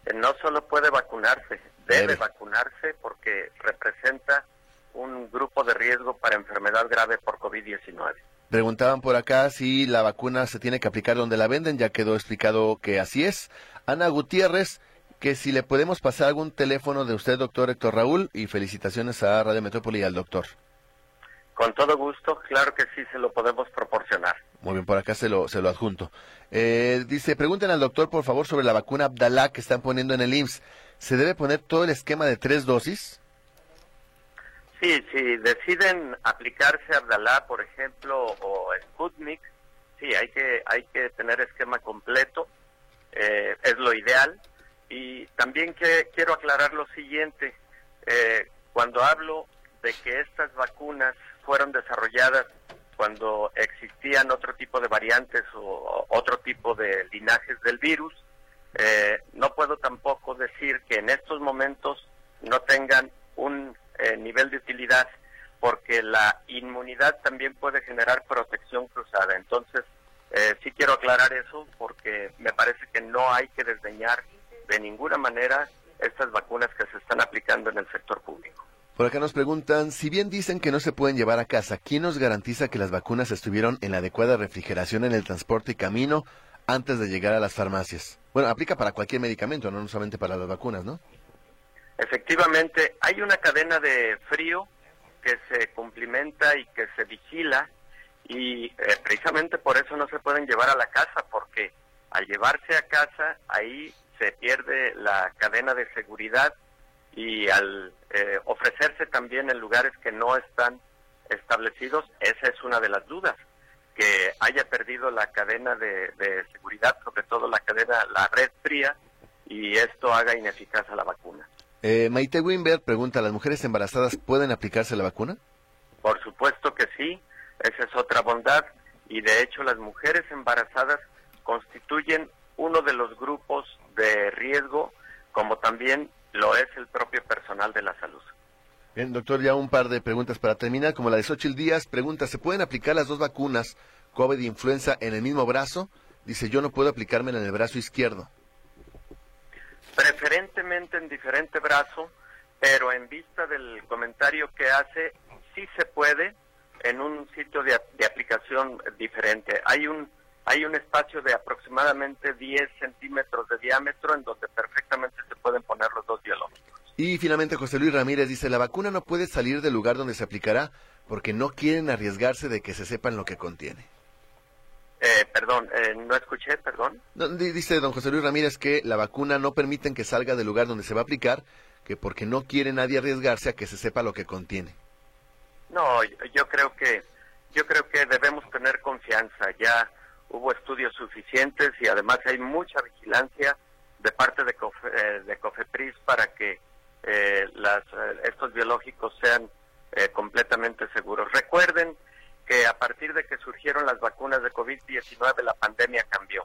Eh, 0.04 0.14
no 0.14 0.34
solo 0.42 0.66
puede 0.66 0.90
vacunarse, 0.90 1.58
debe, 1.86 2.16
vacunarse 2.16 2.94
porque 3.00 3.50
representa 3.60 4.44
un 4.92 5.30
grupo 5.30 5.64
de 5.64 5.74
riesgo 5.74 6.16
para 6.18 6.36
enfermedad 6.36 6.86
grave 6.90 7.16
por 7.18 7.38
COVID-19. 7.38 8.14
Preguntaban 8.50 9.00
por 9.00 9.16
acá 9.16 9.48
si 9.50 9.86
la 9.86 10.02
vacuna 10.02 10.46
se 10.46 10.58
tiene 10.58 10.80
que 10.80 10.88
aplicar 10.88 11.16
donde 11.16 11.36
la 11.36 11.48
venden, 11.48 11.78
ya 11.78 11.90
quedó 11.90 12.14
explicado 12.14 12.76
que 12.76 13.00
así 13.00 13.24
es. 13.24 13.50
Ana 13.86 14.08
Gutiérrez, 14.08 14.80
que 15.18 15.34
si 15.34 15.52
le 15.52 15.62
podemos 15.62 16.00
pasar 16.00 16.28
algún 16.28 16.50
teléfono 16.50 17.04
de 17.04 17.14
usted, 17.14 17.38
doctor 17.38 17.70
Héctor 17.70 17.94
Raúl, 17.94 18.30
y 18.32 18.46
felicitaciones 18.46 19.22
a 19.22 19.42
Radio 19.42 19.62
Metrópoli 19.62 20.00
y 20.00 20.02
al 20.04 20.14
doctor. 20.14 20.46
Con 21.54 21.72
todo 21.74 21.96
gusto, 21.96 22.38
claro 22.48 22.72
que 22.72 22.84
sí 22.94 23.02
se 23.10 23.18
lo 23.18 23.32
podemos 23.32 23.68
proporcionar. 23.70 24.36
Muy 24.60 24.74
bien, 24.74 24.86
por 24.86 24.96
acá 24.96 25.14
se 25.14 25.28
lo, 25.28 25.48
se 25.48 25.60
lo 25.60 25.68
adjunto. 25.68 26.12
Eh, 26.52 27.04
dice, 27.08 27.34
pregunten 27.34 27.70
al 27.70 27.80
doctor, 27.80 28.10
por 28.10 28.22
favor, 28.22 28.46
sobre 28.46 28.64
la 28.64 28.72
vacuna 28.72 29.06
Abdalá 29.06 29.48
que 29.48 29.60
están 29.60 29.82
poniendo 29.82 30.14
en 30.14 30.20
el 30.20 30.34
IMSS. 30.34 30.62
¿Se 30.98 31.16
debe 31.16 31.34
poner 31.34 31.58
todo 31.58 31.82
el 31.82 31.90
esquema 31.90 32.26
de 32.26 32.36
tres 32.36 32.64
dosis? 32.64 33.20
Sí, 34.80 35.04
si 35.12 35.36
deciden 35.38 36.16
aplicarse 36.22 36.94
Abdalá, 36.94 37.44
por 37.48 37.60
ejemplo, 37.60 38.26
o 38.40 38.70
Sputnik, 38.82 39.40
sí, 39.98 40.14
hay 40.14 40.28
que, 40.28 40.62
hay 40.64 40.84
que 40.92 41.10
tener 41.10 41.40
esquema 41.40 41.80
completo, 41.80 42.46
eh, 43.12 43.56
es 43.64 43.76
lo 43.78 43.92
ideal. 43.92 44.40
Y 44.88 45.26
también 45.36 45.74
que, 45.74 46.10
quiero 46.14 46.34
aclarar 46.34 46.72
lo 46.72 46.86
siguiente, 46.88 47.54
eh, 48.06 48.48
cuando 48.72 49.02
hablo 49.02 49.46
de 49.82 49.92
que 49.92 50.20
estas 50.20 50.52
vacunas 50.54 51.14
fueron 51.44 51.72
desarrolladas 51.72 52.46
cuando 52.96 53.52
existían 53.54 54.30
otro 54.32 54.54
tipo 54.54 54.80
de 54.80 54.88
variantes 54.88 55.44
o 55.54 56.04
otro 56.08 56.38
tipo 56.38 56.74
de 56.74 57.06
linajes 57.12 57.60
del 57.62 57.78
virus. 57.78 58.12
Eh, 58.74 59.20
no 59.34 59.54
puedo 59.54 59.76
tampoco 59.76 60.34
decir 60.34 60.80
que 60.88 60.96
en 60.96 61.08
estos 61.08 61.40
momentos 61.40 62.06
no 62.42 62.60
tengan 62.62 63.10
un 63.36 63.76
eh, 63.98 64.16
nivel 64.16 64.50
de 64.50 64.56
utilidad 64.56 65.08
porque 65.60 66.02
la 66.02 66.42
inmunidad 66.48 67.18
también 67.22 67.54
puede 67.54 67.82
generar 67.82 68.24
protección 68.26 68.88
cruzada. 68.88 69.36
Entonces, 69.36 69.84
eh, 70.32 70.54
sí 70.62 70.70
quiero 70.72 70.94
aclarar 70.94 71.32
eso 71.32 71.66
porque 71.78 72.32
me 72.38 72.52
parece 72.52 72.86
que 72.92 73.00
no 73.00 73.32
hay 73.32 73.48
que 73.48 73.64
desdeñar 73.64 74.22
de 74.68 74.78
ninguna 74.80 75.18
manera 75.18 75.68
estas 75.98 76.30
vacunas 76.30 76.68
que 76.76 76.86
se 76.86 76.98
están 76.98 77.20
aplicando 77.20 77.70
en 77.70 77.78
el 77.78 77.88
sector 77.88 78.20
público. 78.20 78.64
Por 78.96 79.06
acá 79.06 79.20
nos 79.20 79.32
preguntan, 79.32 79.92
si 79.92 80.10
bien 80.10 80.28
dicen 80.28 80.60
que 80.60 80.72
no 80.72 80.80
se 80.80 80.92
pueden 80.92 81.16
llevar 81.16 81.38
a 81.38 81.44
casa, 81.44 81.78
¿quién 81.78 82.02
nos 82.02 82.18
garantiza 82.18 82.68
que 82.68 82.78
las 82.78 82.90
vacunas 82.90 83.30
estuvieron 83.30 83.78
en 83.80 83.92
la 83.92 83.98
adecuada 83.98 84.36
refrigeración 84.36 85.04
en 85.04 85.12
el 85.12 85.24
transporte 85.24 85.72
y 85.72 85.76
camino 85.76 86.24
antes 86.66 86.98
de 86.98 87.08
llegar 87.08 87.32
a 87.32 87.40
las 87.40 87.54
farmacias? 87.54 88.18
Bueno, 88.34 88.48
aplica 88.48 88.76
para 88.76 88.92
cualquier 88.92 89.20
medicamento, 89.20 89.70
no 89.70 89.86
solamente 89.86 90.18
para 90.18 90.36
las 90.36 90.48
vacunas, 90.48 90.84
¿no? 90.84 91.00
Efectivamente, 91.96 92.96
hay 93.00 93.20
una 93.20 93.36
cadena 93.36 93.80
de 93.80 94.18
frío 94.28 94.66
que 95.22 95.38
se 95.48 95.68
cumplimenta 95.68 96.56
y 96.56 96.64
que 96.66 96.86
se 96.96 97.04
vigila 97.04 97.68
y 98.24 98.66
eh, 98.66 98.74
precisamente 99.02 99.58
por 99.58 99.76
eso 99.76 99.96
no 99.96 100.06
se 100.08 100.18
pueden 100.18 100.46
llevar 100.46 100.70
a 100.70 100.76
la 100.76 100.86
casa 100.86 101.24
porque 101.30 101.72
al 102.10 102.26
llevarse 102.26 102.76
a 102.76 102.82
casa 102.82 103.38
ahí 103.48 103.92
se 104.18 104.32
pierde 104.32 104.94
la 104.96 105.32
cadena 105.36 105.74
de 105.74 105.92
seguridad 105.94 106.54
y 107.14 107.48
al 107.48 107.92
eh, 108.10 108.38
ofrecerse 108.44 109.06
también 109.06 109.50
en 109.50 109.58
lugares 109.58 109.92
que 110.02 110.12
no 110.12 110.36
están 110.36 110.80
establecidos, 111.28 112.04
esa 112.20 112.48
es 112.48 112.62
una 112.62 112.80
de 112.80 112.88
las 112.88 113.06
dudas, 113.06 113.34
que 113.94 114.32
haya 114.40 114.68
perdido 114.68 115.10
la 115.10 115.26
cadena 115.32 115.74
de, 115.74 116.12
seguridad, 116.52 116.96
sobre 117.04 117.24
todo 117.24 117.48
la 117.48 117.58
cadena, 117.58 118.06
la 118.14 118.28
red 118.28 118.50
fría, 118.62 118.96
y 119.46 119.76
esto 119.76 120.12
haga 120.12 120.36
ineficaz 120.36 120.88
a 120.88 120.96
la 120.96 121.04
vacuna. 121.04 121.48
Eh, 121.82 122.08
Maite 122.10 122.40
Wimber 122.40 122.80
pregunta, 122.80 123.20
¿las 123.20 123.32
mujeres 123.32 123.64
embarazadas 123.64 124.16
pueden 124.16 124.52
aplicarse 124.52 124.96
la 124.96 125.04
vacuna? 125.04 125.36
Por 126.02 126.22
supuesto 126.22 126.74
que 126.74 126.86
sí, 126.96 127.20
esa 127.60 127.84
es 127.84 127.96
otra 127.96 128.20
bondad, 128.22 128.64
y 129.08 129.20
de 129.20 129.42
hecho 129.42 129.62
las 129.62 129.76
mujeres 129.76 130.24
embarazadas 130.30 131.00
constituyen 131.42 132.30
uno 132.58 132.82
de 132.82 132.92
los 132.92 133.18
grupos 133.18 133.66
de 133.96 134.30
riesgo, 134.32 134.92
como 135.32 135.56
también 135.58 136.10
lo 136.32 136.54
es 136.56 136.68
el 136.76 136.86
propio 136.88 137.22
personal 137.24 137.72
de 137.72 137.82
la 137.82 137.98
salud. 137.98 138.20
Bien, 138.94 139.12
doctor, 139.12 139.40
ya 139.40 139.54
un 139.54 139.68
par 139.68 139.88
de 139.88 140.00
preguntas 140.00 140.38
para 140.38 140.56
terminar, 140.56 140.92
como 140.92 141.08
la 141.08 141.16
de 141.16 141.22
Xochitl 141.22 141.54
Díaz, 141.54 141.86
pregunta, 141.86 142.26
¿se 142.26 142.38
pueden 142.38 142.60
aplicar 142.60 142.96
las 142.96 143.06
dos 143.06 143.18
vacunas 143.18 143.76
COVID 144.14 144.38
e 144.40 144.44
influenza 144.44 144.96
en 145.00 145.14
el 145.14 145.22
mismo 145.22 145.46
brazo? 145.46 145.88
Dice, 146.24 146.50
yo 146.50 146.60
no 146.60 146.70
puedo 146.70 146.90
aplicarme 146.90 147.30
en 147.30 147.36
el 147.36 147.52
brazo 147.52 147.78
izquierdo. 147.78 148.28
Preferentemente 149.94 150.96
en 150.96 151.08
diferente 151.08 151.60
brazo, 151.60 152.10
pero 152.58 152.92
en 152.92 153.08
vista 153.08 153.46
del 153.46 153.82
comentario 153.88 154.50
que 154.54 154.68
hace, 154.68 155.12
sí 155.54 155.66
se 155.76 155.86
puede 155.86 156.34
en 156.80 157.00
un 157.00 157.28
sitio 157.34 157.62
de, 157.62 157.80
de 157.96 158.04
aplicación 158.04 158.82
diferente. 158.98 159.60
Hay 159.64 159.86
un 159.86 160.10
hay 160.48 160.64
un 160.64 160.74
espacio 160.74 161.20
de 161.20 161.34
aproximadamente 161.34 162.32
10 162.32 162.62
centímetros 162.80 163.46
de 163.48 163.58
diámetro 163.58 164.14
en 164.14 164.22
donde 164.22 164.48
perfectamente 164.48 165.16
se 165.28 165.36
pueden 165.36 165.62
poner 165.62 165.88
los 165.94 166.06
dos 166.06 166.22
biológicos. 166.22 166.80
Y 166.96 167.18
finalmente 167.18 167.56
José 167.56 167.78
Luis 167.78 167.92
Ramírez 167.92 168.28
dice, 168.28 168.48
la 168.48 168.56
vacuna 168.56 168.90
no 168.90 169.02
puede 169.02 169.26
salir 169.26 169.60
del 169.60 169.74
lugar 169.74 169.98
donde 169.98 170.14
se 170.14 170.24
aplicará 170.24 170.72
porque 171.06 171.34
no 171.34 171.50
quieren 171.50 171.90
arriesgarse 171.90 172.48
de 172.48 172.62
que 172.62 172.72
se 172.72 172.86
sepan 172.86 173.14
lo 173.14 173.26
que 173.26 173.36
contiene. 173.36 173.84
Eh, 175.00 175.26
perdón, 175.32 175.68
eh, 175.74 175.94
no 175.94 176.16
escuché, 176.16 176.56
perdón. 176.56 177.00
dice 177.36 177.78
don 177.80 177.92
José 177.92 178.10
Luis 178.10 178.24
Ramírez 178.24 178.56
que 178.56 178.80
la 178.84 178.96
vacuna 178.96 179.38
no 179.38 179.52
permiten 179.52 179.94
que 179.94 180.04
salga 180.04 180.34
del 180.34 180.46
lugar 180.46 180.66
donde 180.66 180.82
se 180.82 180.94
va 180.94 181.02
a 181.02 181.04
aplicar, 181.04 181.44
que 181.84 181.96
porque 181.96 182.24
no 182.24 182.44
quiere 182.44 182.72
nadie 182.72 182.98
arriesgarse 182.98 183.50
a 183.50 183.52
que 183.52 183.66
se 183.66 183.76
sepa 183.76 184.02
lo 184.02 184.14
que 184.14 184.24
contiene. 184.24 184.74
No, 185.68 186.02
yo 186.34 186.48
creo 186.48 186.74
que 186.74 187.02
yo 187.54 187.66
creo 187.66 187.86
que 187.88 188.06
debemos 188.06 188.48
tener 188.50 188.80
confianza. 188.80 189.50
Ya 189.58 189.88
hubo 190.30 190.52
estudios 190.52 190.94
suficientes 190.94 191.72
y 191.80 191.88
además 191.88 192.18
hay 192.24 192.38
mucha 192.38 192.80
vigilancia 192.82 193.56
de 193.98 194.12
parte 194.12 194.44
de, 194.44 194.50
eh, 194.52 195.22
de 195.26 195.36
COFEPRIS 195.38 195.94
para 196.04 196.32
que 196.34 196.60
eh, 197.02 197.48
las, 197.54 197.82
eh, 197.92 198.20
estos 198.24 198.52
biológicos 198.52 199.14
sean 199.22 199.50
completamente 200.12 200.86
seguros. 200.92 201.32
Recuerden 201.32 201.96
que 202.46 202.66
a 202.66 202.78
partir 202.78 203.12
de 203.14 203.26
que 203.26 203.36
surgieron 203.38 203.84
las 203.84 203.98
vacunas 203.98 204.42
de 204.42 204.52
COVID-19 204.52 205.42
la 205.42 205.54
pandemia 205.54 206.04
cambió. 206.08 206.44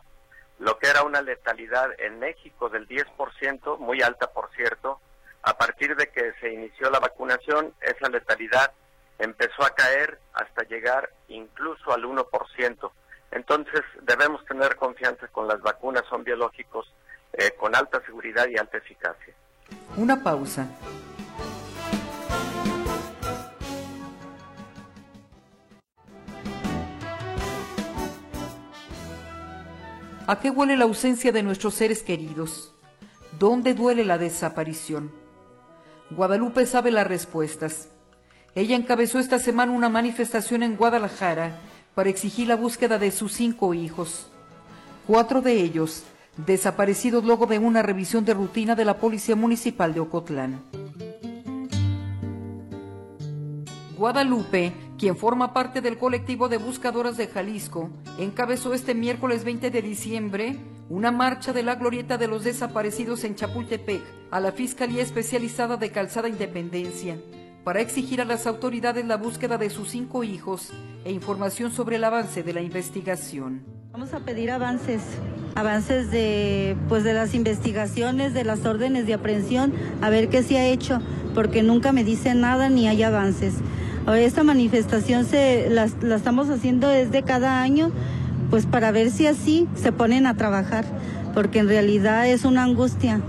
Lo 0.60 0.80
que 0.80 0.88
era 0.88 1.04
una 1.04 1.22
letalidad 1.22 1.92
en 2.00 2.20
México 2.20 2.70
del 2.70 2.88
10%, 2.88 3.78
muy 3.78 4.02
alta 4.02 4.32
por 4.32 4.50
cierto, 4.56 5.02
a 5.44 5.56
partir 5.58 5.96
de 5.96 6.08
que 6.08 6.34
se 6.40 6.52
inició 6.52 6.90
la 6.90 7.00
vacunación, 7.00 7.76
esa 7.82 8.10
letalidad 8.10 8.72
empezó 9.20 9.64
a 9.64 9.76
caer 9.76 10.18
hasta 10.34 10.64
llegar 10.64 11.10
incluso 11.28 11.94
al 11.94 12.04
1%. 12.06 12.92
Entonces 13.34 13.82
debemos 14.04 14.46
tener 14.46 14.76
confianza 14.76 15.28
con 15.28 15.48
las 15.48 15.60
vacunas, 15.62 16.04
son 16.08 16.24
biológicos 16.24 16.94
eh, 17.34 17.52
con 17.60 17.76
alta 17.76 18.00
seguridad 18.06 18.48
y 18.48 18.58
alta 18.58 18.78
eficacia. 18.78 19.34
Una 19.98 20.22
pausa. 20.22 20.68
¿A 30.28 30.40
qué 30.40 30.52
huele 30.52 30.78
la 30.78 30.86
ausencia 30.86 31.32
de 31.32 31.44
nuestros 31.44 31.74
seres 31.74 32.04
queridos? 32.04 32.74
¿Dónde 33.40 33.74
duele 33.74 34.06
la 34.06 34.20
desaparición? 34.20 35.12
Guadalupe 36.12 36.68
sabe 36.68 36.92
las 36.92 37.08
respuestas. 37.08 37.90
Ella 38.54 38.76
encabezó 38.76 39.18
esta 39.18 39.40
semana 39.40 39.72
una 39.72 39.90
manifestación 39.90 40.62
en 40.62 40.78
Guadalajara 40.78 41.58
para 41.96 42.10
exigir 42.10 42.48
la 42.48 42.56
búsqueda 42.56 42.98
de 42.98 43.12
sus 43.12 43.34
cinco 43.34 43.74
hijos, 43.74 44.28
cuatro 45.06 45.42
de 45.42 45.54
ellos 45.54 46.04
desaparecidos 46.38 47.24
luego 47.24 47.46
de 47.46 47.60
una 47.60 47.84
revisión 47.84 48.26
de 48.26 48.34
rutina 48.34 48.76
de 48.76 48.86
la 48.86 48.98
Policía 48.98 49.36
Municipal 49.36 49.94
de 49.94 50.00
Ocotlán. 50.00 50.62
Guadalupe, 53.98 54.74
quien 54.98 55.16
forma 55.16 55.54
parte 55.54 55.80
del 55.82 55.98
colectivo 55.98 56.50
de 56.50 56.58
buscadoras 56.58 57.16
de 57.16 57.28
Jalisco, 57.28 57.90
encabezó 58.18 58.74
este 58.74 58.96
miércoles 58.96 59.44
20 59.44 59.70
de 59.70 59.82
diciembre 59.82 60.58
una 60.90 61.12
marcha 61.12 61.54
de 61.54 61.64
la 61.64 61.76
glorieta 61.76 62.18
de 62.18 62.28
los 62.28 62.44
desaparecidos 62.44 63.24
en 63.24 63.36
Chapultepec 63.36 64.02
a 64.32 64.40
la 64.40 64.52
Fiscalía 64.52 65.04
Especializada 65.04 65.78
de 65.78 65.92
Calzada 65.92 66.28
Independencia 66.28 67.18
para 67.64 67.80
exigir 67.80 68.22
a 68.22 68.26
las 68.26 68.46
autoridades 68.46 69.06
la 69.06 69.18
búsqueda 69.18 69.58
de 69.58 69.70
sus 69.70 69.90
cinco 69.90 70.24
hijos 70.24 70.72
e 71.06 71.12
información 71.12 71.72
sobre 71.72 71.96
el 71.96 72.04
avance 72.04 72.44
de 72.44 72.54
la 72.54 72.62
investigación. 72.62 73.64
Vamos 73.92 74.14
a 74.14 74.20
pedir 74.20 74.52
avances, 74.52 75.02
avances 75.56 76.12
de 76.12 76.76
pues 76.90 77.04
de 77.04 77.14
las 77.14 77.34
investigaciones, 77.36 78.34
de 78.34 78.44
las 78.44 78.66
órdenes 78.66 79.06
de 79.06 79.14
aprehensión, 79.14 79.72
a 80.02 80.10
ver 80.10 80.30
qué 80.30 80.44
se 80.44 80.58
ha 80.58 80.66
hecho, 80.66 81.00
porque 81.34 81.64
nunca 81.64 81.92
me 81.92 82.04
dicen 82.04 82.42
nada 82.42 82.70
ni 82.70 82.88
hay 82.88 83.04
avances. 83.04 83.54
Esta 84.08 84.44
manifestación 84.44 85.26
se 85.26 85.70
la, 85.70 85.88
la 86.02 86.16
estamos 86.16 86.50
haciendo 86.50 86.90
desde 86.90 87.24
cada 87.24 87.62
año, 87.62 87.92
pues 88.50 88.66
para 88.66 88.92
ver 88.92 89.10
si 89.10 89.28
así 89.28 89.70
se 89.76 89.94
ponen 89.94 90.26
a 90.26 90.36
trabajar, 90.36 90.86
porque 91.34 91.60
en 91.60 91.70
realidad 91.70 92.28
es 92.28 92.44
una 92.44 92.64
angustia 92.64 93.22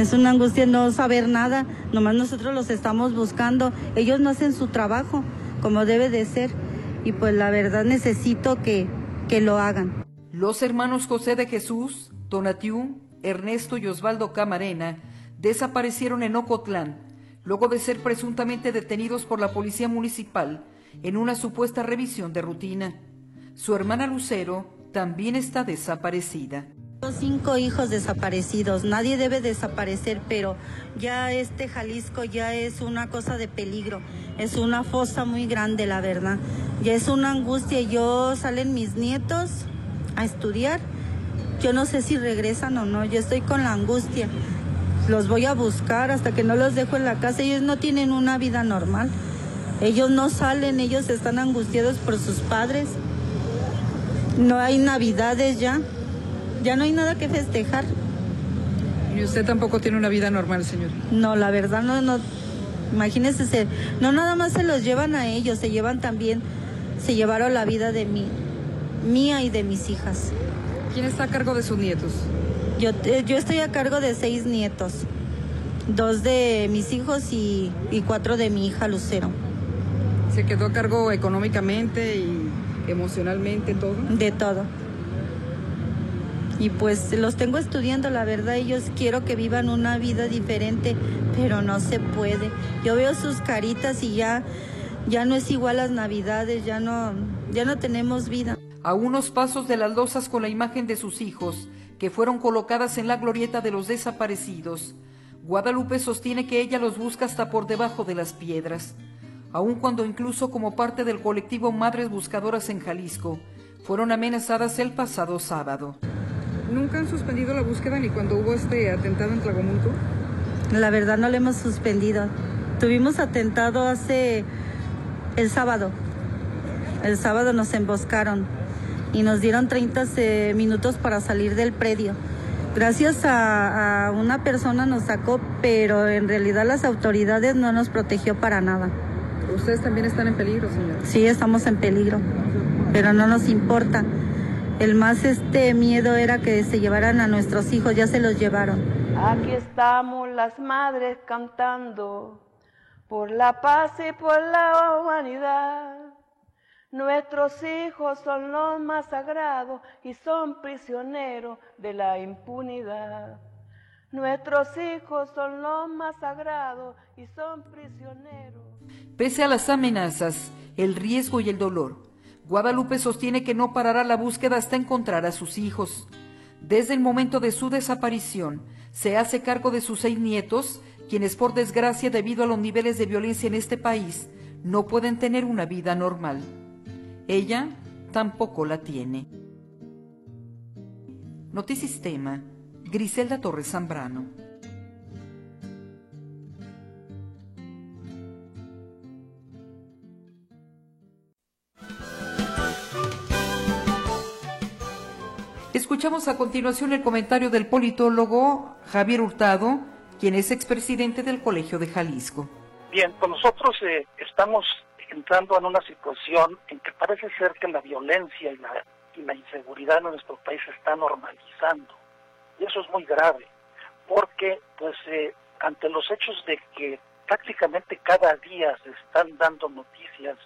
es 0.00 0.14
una 0.14 0.30
angustia 0.30 0.64
no 0.64 0.90
saber 0.92 1.28
nada, 1.28 1.66
nomás 1.92 2.14
nosotros 2.14 2.54
los 2.54 2.70
estamos 2.70 3.14
buscando. 3.14 3.70
Ellos 3.96 4.18
no 4.18 4.30
hacen 4.30 4.54
su 4.54 4.68
trabajo 4.68 5.22
como 5.60 5.84
debe 5.84 6.08
de 6.08 6.24
ser 6.24 6.50
y 7.04 7.12
pues 7.12 7.34
la 7.34 7.50
verdad 7.50 7.84
necesito 7.84 8.62
que, 8.62 8.86
que 9.28 9.42
lo 9.42 9.58
hagan. 9.58 10.06
Los 10.32 10.62
hermanos 10.62 11.06
José 11.06 11.36
de 11.36 11.46
Jesús, 11.46 12.12
Donatiu, 12.30 12.98
Ernesto 13.22 13.76
y 13.76 13.86
Osvaldo 13.88 14.32
Camarena 14.32 14.98
desaparecieron 15.38 16.22
en 16.22 16.34
Ocotlán 16.36 17.02
luego 17.44 17.68
de 17.68 17.78
ser 17.78 18.02
presuntamente 18.02 18.72
detenidos 18.72 19.26
por 19.26 19.38
la 19.38 19.52
policía 19.52 19.88
municipal 19.88 20.64
en 21.02 21.18
una 21.18 21.34
supuesta 21.34 21.82
revisión 21.82 22.32
de 22.32 22.40
rutina. 22.40 22.94
Su 23.54 23.74
hermana 23.74 24.06
Lucero 24.06 24.66
también 24.92 25.36
está 25.36 25.62
desaparecida. 25.62 26.66
Cinco 27.18 27.56
hijos 27.56 27.88
desaparecidos, 27.88 28.84
nadie 28.84 29.16
debe 29.16 29.40
desaparecer, 29.40 30.20
pero 30.28 30.56
ya 30.98 31.32
este 31.32 31.66
Jalisco 31.66 32.24
ya 32.24 32.54
es 32.54 32.82
una 32.82 33.08
cosa 33.08 33.38
de 33.38 33.48
peligro, 33.48 34.02
es 34.36 34.56
una 34.56 34.84
fosa 34.84 35.24
muy 35.24 35.46
grande, 35.46 35.86
la 35.86 36.02
verdad. 36.02 36.36
Ya 36.82 36.92
es 36.92 37.08
una 37.08 37.30
angustia, 37.30 37.80
yo 37.80 38.36
salen 38.36 38.74
mis 38.74 38.96
nietos 38.96 39.50
a 40.14 40.26
estudiar, 40.26 40.78
yo 41.62 41.72
no 41.72 41.86
sé 41.86 42.02
si 42.02 42.18
regresan 42.18 42.76
o 42.76 42.84
no, 42.84 43.02
yo 43.06 43.18
estoy 43.18 43.40
con 43.40 43.64
la 43.64 43.72
angustia. 43.72 44.28
Los 45.08 45.26
voy 45.26 45.46
a 45.46 45.54
buscar 45.54 46.10
hasta 46.10 46.32
que 46.32 46.44
no 46.44 46.54
los 46.54 46.74
dejo 46.74 46.96
en 46.96 47.06
la 47.06 47.18
casa, 47.18 47.40
ellos 47.40 47.62
no 47.62 47.78
tienen 47.78 48.12
una 48.12 48.36
vida 48.36 48.62
normal. 48.62 49.10
Ellos 49.80 50.10
no 50.10 50.28
salen, 50.28 50.80
ellos 50.80 51.08
están 51.08 51.38
angustiados 51.38 51.96
por 51.96 52.18
sus 52.18 52.40
padres. 52.40 52.88
No 54.38 54.58
hay 54.58 54.76
navidades 54.76 55.58
ya. 55.58 55.80
Ya 56.62 56.76
no 56.76 56.84
hay 56.84 56.92
nada 56.92 57.14
que 57.14 57.28
festejar. 57.28 57.84
¿Y 59.16 59.24
usted 59.24 59.44
tampoco 59.44 59.80
tiene 59.80 59.96
una 59.96 60.08
vida 60.08 60.30
normal, 60.30 60.64
señor? 60.64 60.90
No, 61.10 61.36
la 61.36 61.50
verdad 61.50 61.82
no, 61.82 62.00
no. 62.02 62.18
Imagínese, 62.92 63.66
no 64.00 64.12
nada 64.12 64.34
más 64.34 64.52
se 64.52 64.62
los 64.62 64.84
llevan 64.84 65.14
a 65.14 65.28
ellos, 65.28 65.58
se 65.58 65.70
llevan 65.70 66.00
también, 66.00 66.42
se 67.04 67.14
llevaron 67.14 67.54
la 67.54 67.64
vida 67.64 67.92
de 67.92 68.04
mí, 68.04 68.26
mía 69.08 69.42
y 69.42 69.50
de 69.50 69.62
mis 69.62 69.88
hijas. 69.90 70.32
¿Quién 70.92 71.06
está 71.06 71.24
a 71.24 71.28
cargo 71.28 71.54
de 71.54 71.62
sus 71.62 71.78
nietos? 71.78 72.12
Yo, 72.78 72.90
eh, 73.04 73.22
yo 73.26 73.36
estoy 73.36 73.58
a 73.60 73.70
cargo 73.70 74.00
de 74.00 74.14
seis 74.14 74.44
nietos, 74.44 74.92
dos 75.94 76.22
de 76.22 76.68
mis 76.70 76.92
hijos 76.92 77.32
y, 77.32 77.70
y 77.90 78.00
cuatro 78.00 78.36
de 78.36 78.50
mi 78.50 78.66
hija 78.66 78.88
Lucero. 78.88 79.30
¿Se 80.34 80.44
quedó 80.44 80.66
a 80.66 80.72
cargo 80.72 81.12
económicamente 81.12 82.16
y 82.16 82.50
emocionalmente 82.88 83.74
todo? 83.74 83.94
De 84.10 84.32
todo 84.32 84.64
y 86.60 86.68
pues 86.68 87.10
los 87.18 87.36
tengo 87.36 87.56
estudiando, 87.56 88.10
la 88.10 88.26
verdad, 88.26 88.56
ellos 88.56 88.92
quiero 88.94 89.24
que 89.24 89.34
vivan 89.34 89.70
una 89.70 89.96
vida 89.96 90.28
diferente, 90.28 90.94
pero 91.34 91.62
no 91.62 91.80
se 91.80 91.98
puede. 91.98 92.50
Yo 92.84 92.94
veo 92.94 93.14
sus 93.14 93.40
caritas 93.40 94.02
y 94.02 94.14
ya, 94.14 94.44
ya 95.08 95.24
no 95.24 95.36
es 95.36 95.50
igual 95.50 95.78
las 95.78 95.90
navidades, 95.90 96.66
ya 96.66 96.78
no, 96.78 97.14
ya 97.50 97.64
no 97.64 97.78
tenemos 97.78 98.28
vida. 98.28 98.58
A 98.82 98.92
unos 98.92 99.30
pasos 99.30 99.68
de 99.68 99.78
las 99.78 99.94
losas 99.96 100.28
con 100.28 100.42
la 100.42 100.50
imagen 100.50 100.86
de 100.86 100.96
sus 100.96 101.22
hijos, 101.22 101.66
que 101.98 102.10
fueron 102.10 102.38
colocadas 102.38 102.98
en 102.98 103.08
la 103.08 103.16
glorieta 103.16 103.62
de 103.62 103.70
los 103.70 103.88
desaparecidos, 103.88 104.94
Guadalupe 105.42 105.98
sostiene 105.98 106.46
que 106.46 106.60
ella 106.60 106.78
los 106.78 106.98
busca 106.98 107.24
hasta 107.24 107.48
por 107.48 107.66
debajo 107.66 108.04
de 108.04 108.14
las 108.14 108.34
piedras. 108.34 108.94
aun 109.52 109.76
cuando 109.76 110.04
incluso 110.04 110.50
como 110.50 110.76
parte 110.76 111.04
del 111.04 111.22
colectivo 111.22 111.72
Madres 111.72 112.08
Buscadoras 112.10 112.68
en 112.68 112.80
Jalisco, 112.80 113.40
fueron 113.82 114.12
amenazadas 114.12 114.78
el 114.78 114.92
pasado 114.92 115.38
sábado. 115.38 115.96
¿Nunca 116.70 116.98
han 116.98 117.08
suspendido 117.08 117.52
la 117.52 117.62
búsqueda 117.62 117.98
ni 117.98 118.10
cuando 118.10 118.36
hubo 118.36 118.54
este 118.54 118.92
atentado 118.92 119.32
en 119.32 119.40
Tlagomulco? 119.40 119.90
La 120.72 120.90
verdad 120.90 121.18
no 121.18 121.28
lo 121.28 121.36
hemos 121.36 121.56
suspendido. 121.56 122.26
Tuvimos 122.78 123.18
atentado 123.18 123.88
hace 123.88 124.44
el 125.36 125.50
sábado. 125.50 125.90
El 127.02 127.16
sábado 127.16 127.52
nos 127.52 127.74
emboscaron 127.74 128.44
y 129.12 129.24
nos 129.24 129.40
dieron 129.40 129.66
30 129.66 130.04
minutos 130.54 130.96
para 130.96 131.20
salir 131.20 131.56
del 131.56 131.72
predio. 131.72 132.14
Gracias 132.76 133.24
a, 133.24 134.12
una 134.14 134.44
persona 134.44 134.86
nos 134.86 135.04
sacó, 135.04 135.40
pero 135.60 136.08
en 136.08 136.28
realidad 136.28 136.64
las 136.64 136.84
autoridades 136.84 137.56
no 137.56 137.72
nos 137.72 137.88
protegió 137.88 138.36
para 138.36 138.60
nada. 138.60 138.90
¿Ustedes 139.52 139.80
también 139.80 140.06
están 140.06 140.28
en 140.28 140.34
peligro, 140.34 140.68
señor? 140.68 140.98
Sí, 141.02 141.26
estamos 141.26 141.66
en 141.66 141.76
peligro, 141.76 142.20
pero 142.92 143.12
no 143.12 143.26
nos 143.26 143.48
importa. 143.48 144.04
El 144.80 144.94
más 144.94 145.24
este 145.24 145.74
miedo 145.74 146.16
era 146.16 146.38
que 146.38 146.64
se 146.64 146.80
llevaran 146.80 147.20
a 147.20 147.26
nuestros 147.26 147.70
hijos, 147.74 147.94
ya 147.94 148.06
se 148.06 148.18
los 148.18 148.38
llevaron. 148.38 148.82
Aquí 149.14 149.50
estamos 149.50 150.26
las 150.30 150.58
madres 150.58 151.18
cantando 151.26 152.40
por 153.06 153.30
la 153.30 153.60
paz 153.60 153.92
y 154.00 154.10
por 154.12 154.40
la 154.40 154.98
humanidad. 154.98 155.98
Nuestros 156.92 157.62
hijos 157.62 158.20
son 158.20 158.52
los 158.52 158.80
más 158.80 159.04
sagrados 159.10 159.82
y 160.02 160.14
son 160.14 160.62
prisioneros 160.62 161.58
de 161.76 161.92
la 161.92 162.18
impunidad. 162.18 163.38
Nuestros 164.12 164.68
hijos 164.78 165.28
son 165.34 165.60
los 165.60 165.90
más 165.90 166.16
sagrados 166.20 166.96
y 167.18 167.26
son 167.26 167.64
prisioneros. 167.70 168.64
Pese 169.18 169.44
a 169.44 169.48
las 169.48 169.68
amenazas, 169.68 170.50
el 170.78 170.94
riesgo 170.94 171.40
y 171.40 171.50
el 171.50 171.58
dolor, 171.58 172.09
Guadalupe 172.50 172.98
sostiene 172.98 173.44
que 173.44 173.54
no 173.54 173.72
parará 173.72 174.02
la 174.02 174.16
búsqueda 174.16 174.56
hasta 174.56 174.74
encontrar 174.74 175.24
a 175.24 175.30
sus 175.30 175.56
hijos. 175.56 176.08
Desde 176.60 176.94
el 176.94 176.98
momento 176.98 177.38
de 177.38 177.52
su 177.52 177.70
desaparición, 177.70 178.62
se 178.90 179.16
hace 179.16 179.40
cargo 179.40 179.70
de 179.70 179.80
sus 179.80 180.00
seis 180.00 180.18
nietos, 180.18 180.82
quienes 181.08 181.36
por 181.36 181.54
desgracia 181.54 182.10
debido 182.10 182.42
a 182.42 182.48
los 182.48 182.58
niveles 182.58 182.98
de 182.98 183.06
violencia 183.06 183.46
en 183.46 183.54
este 183.54 183.76
país, 183.76 184.28
no 184.64 184.88
pueden 184.88 185.16
tener 185.16 185.44
una 185.44 185.64
vida 185.64 185.94
normal. 185.94 186.40
Ella 187.28 187.68
tampoco 188.10 188.64
la 188.64 188.78
tiene. 188.78 189.28
Notisistema, 191.52 192.42
Griselda 192.82 193.40
Torres 193.40 193.68
Zambrano. 193.68 194.24
Escuchamos 205.80 206.28
a 206.28 206.36
continuación 206.36 206.92
el 206.92 207.02
comentario 207.02 207.48
del 207.48 207.66
politólogo 207.66 208.76
Javier 208.92 209.22
Hurtado, 209.22 209.80
quien 210.20 210.34
es 210.34 210.50
expresidente 210.50 211.22
del 211.22 211.42
Colegio 211.42 211.78
de 211.78 211.86
Jalisco. 211.86 212.46
Bien, 212.90 213.10
pues 213.18 213.30
nosotros 213.30 213.74
eh, 213.80 214.06
estamos 214.18 214.66
entrando 215.08 215.56
en 215.56 215.64
una 215.64 215.80
situación 215.80 216.58
en 216.68 216.80
que 216.80 216.92
parece 216.92 217.30
ser 217.38 217.54
que 217.54 217.66
la 217.66 217.80
violencia 217.80 218.52
y 218.52 218.58
la, 218.58 218.84
la 219.24 219.34
inseguridad 219.34 219.96
en 219.96 220.02
nuestro 220.02 220.36
país 220.44 220.60
se 220.66 220.70
está 220.72 220.94
normalizando. 220.96 221.94
Y 222.58 222.64
eso 222.66 222.82
es 222.82 222.90
muy 222.90 223.06
grave, 223.06 223.46
porque 224.06 224.60
pues 224.76 224.94
eh, 225.06 225.32
ante 225.60 225.88
los 225.88 226.04
hechos 226.10 226.44
de 226.46 226.60
que 226.76 227.00
prácticamente 227.26 227.98
cada 228.02 228.36
día 228.36 228.76
se 228.84 228.90
están 228.90 229.34
dando 229.38 229.70
noticias, 229.70 230.36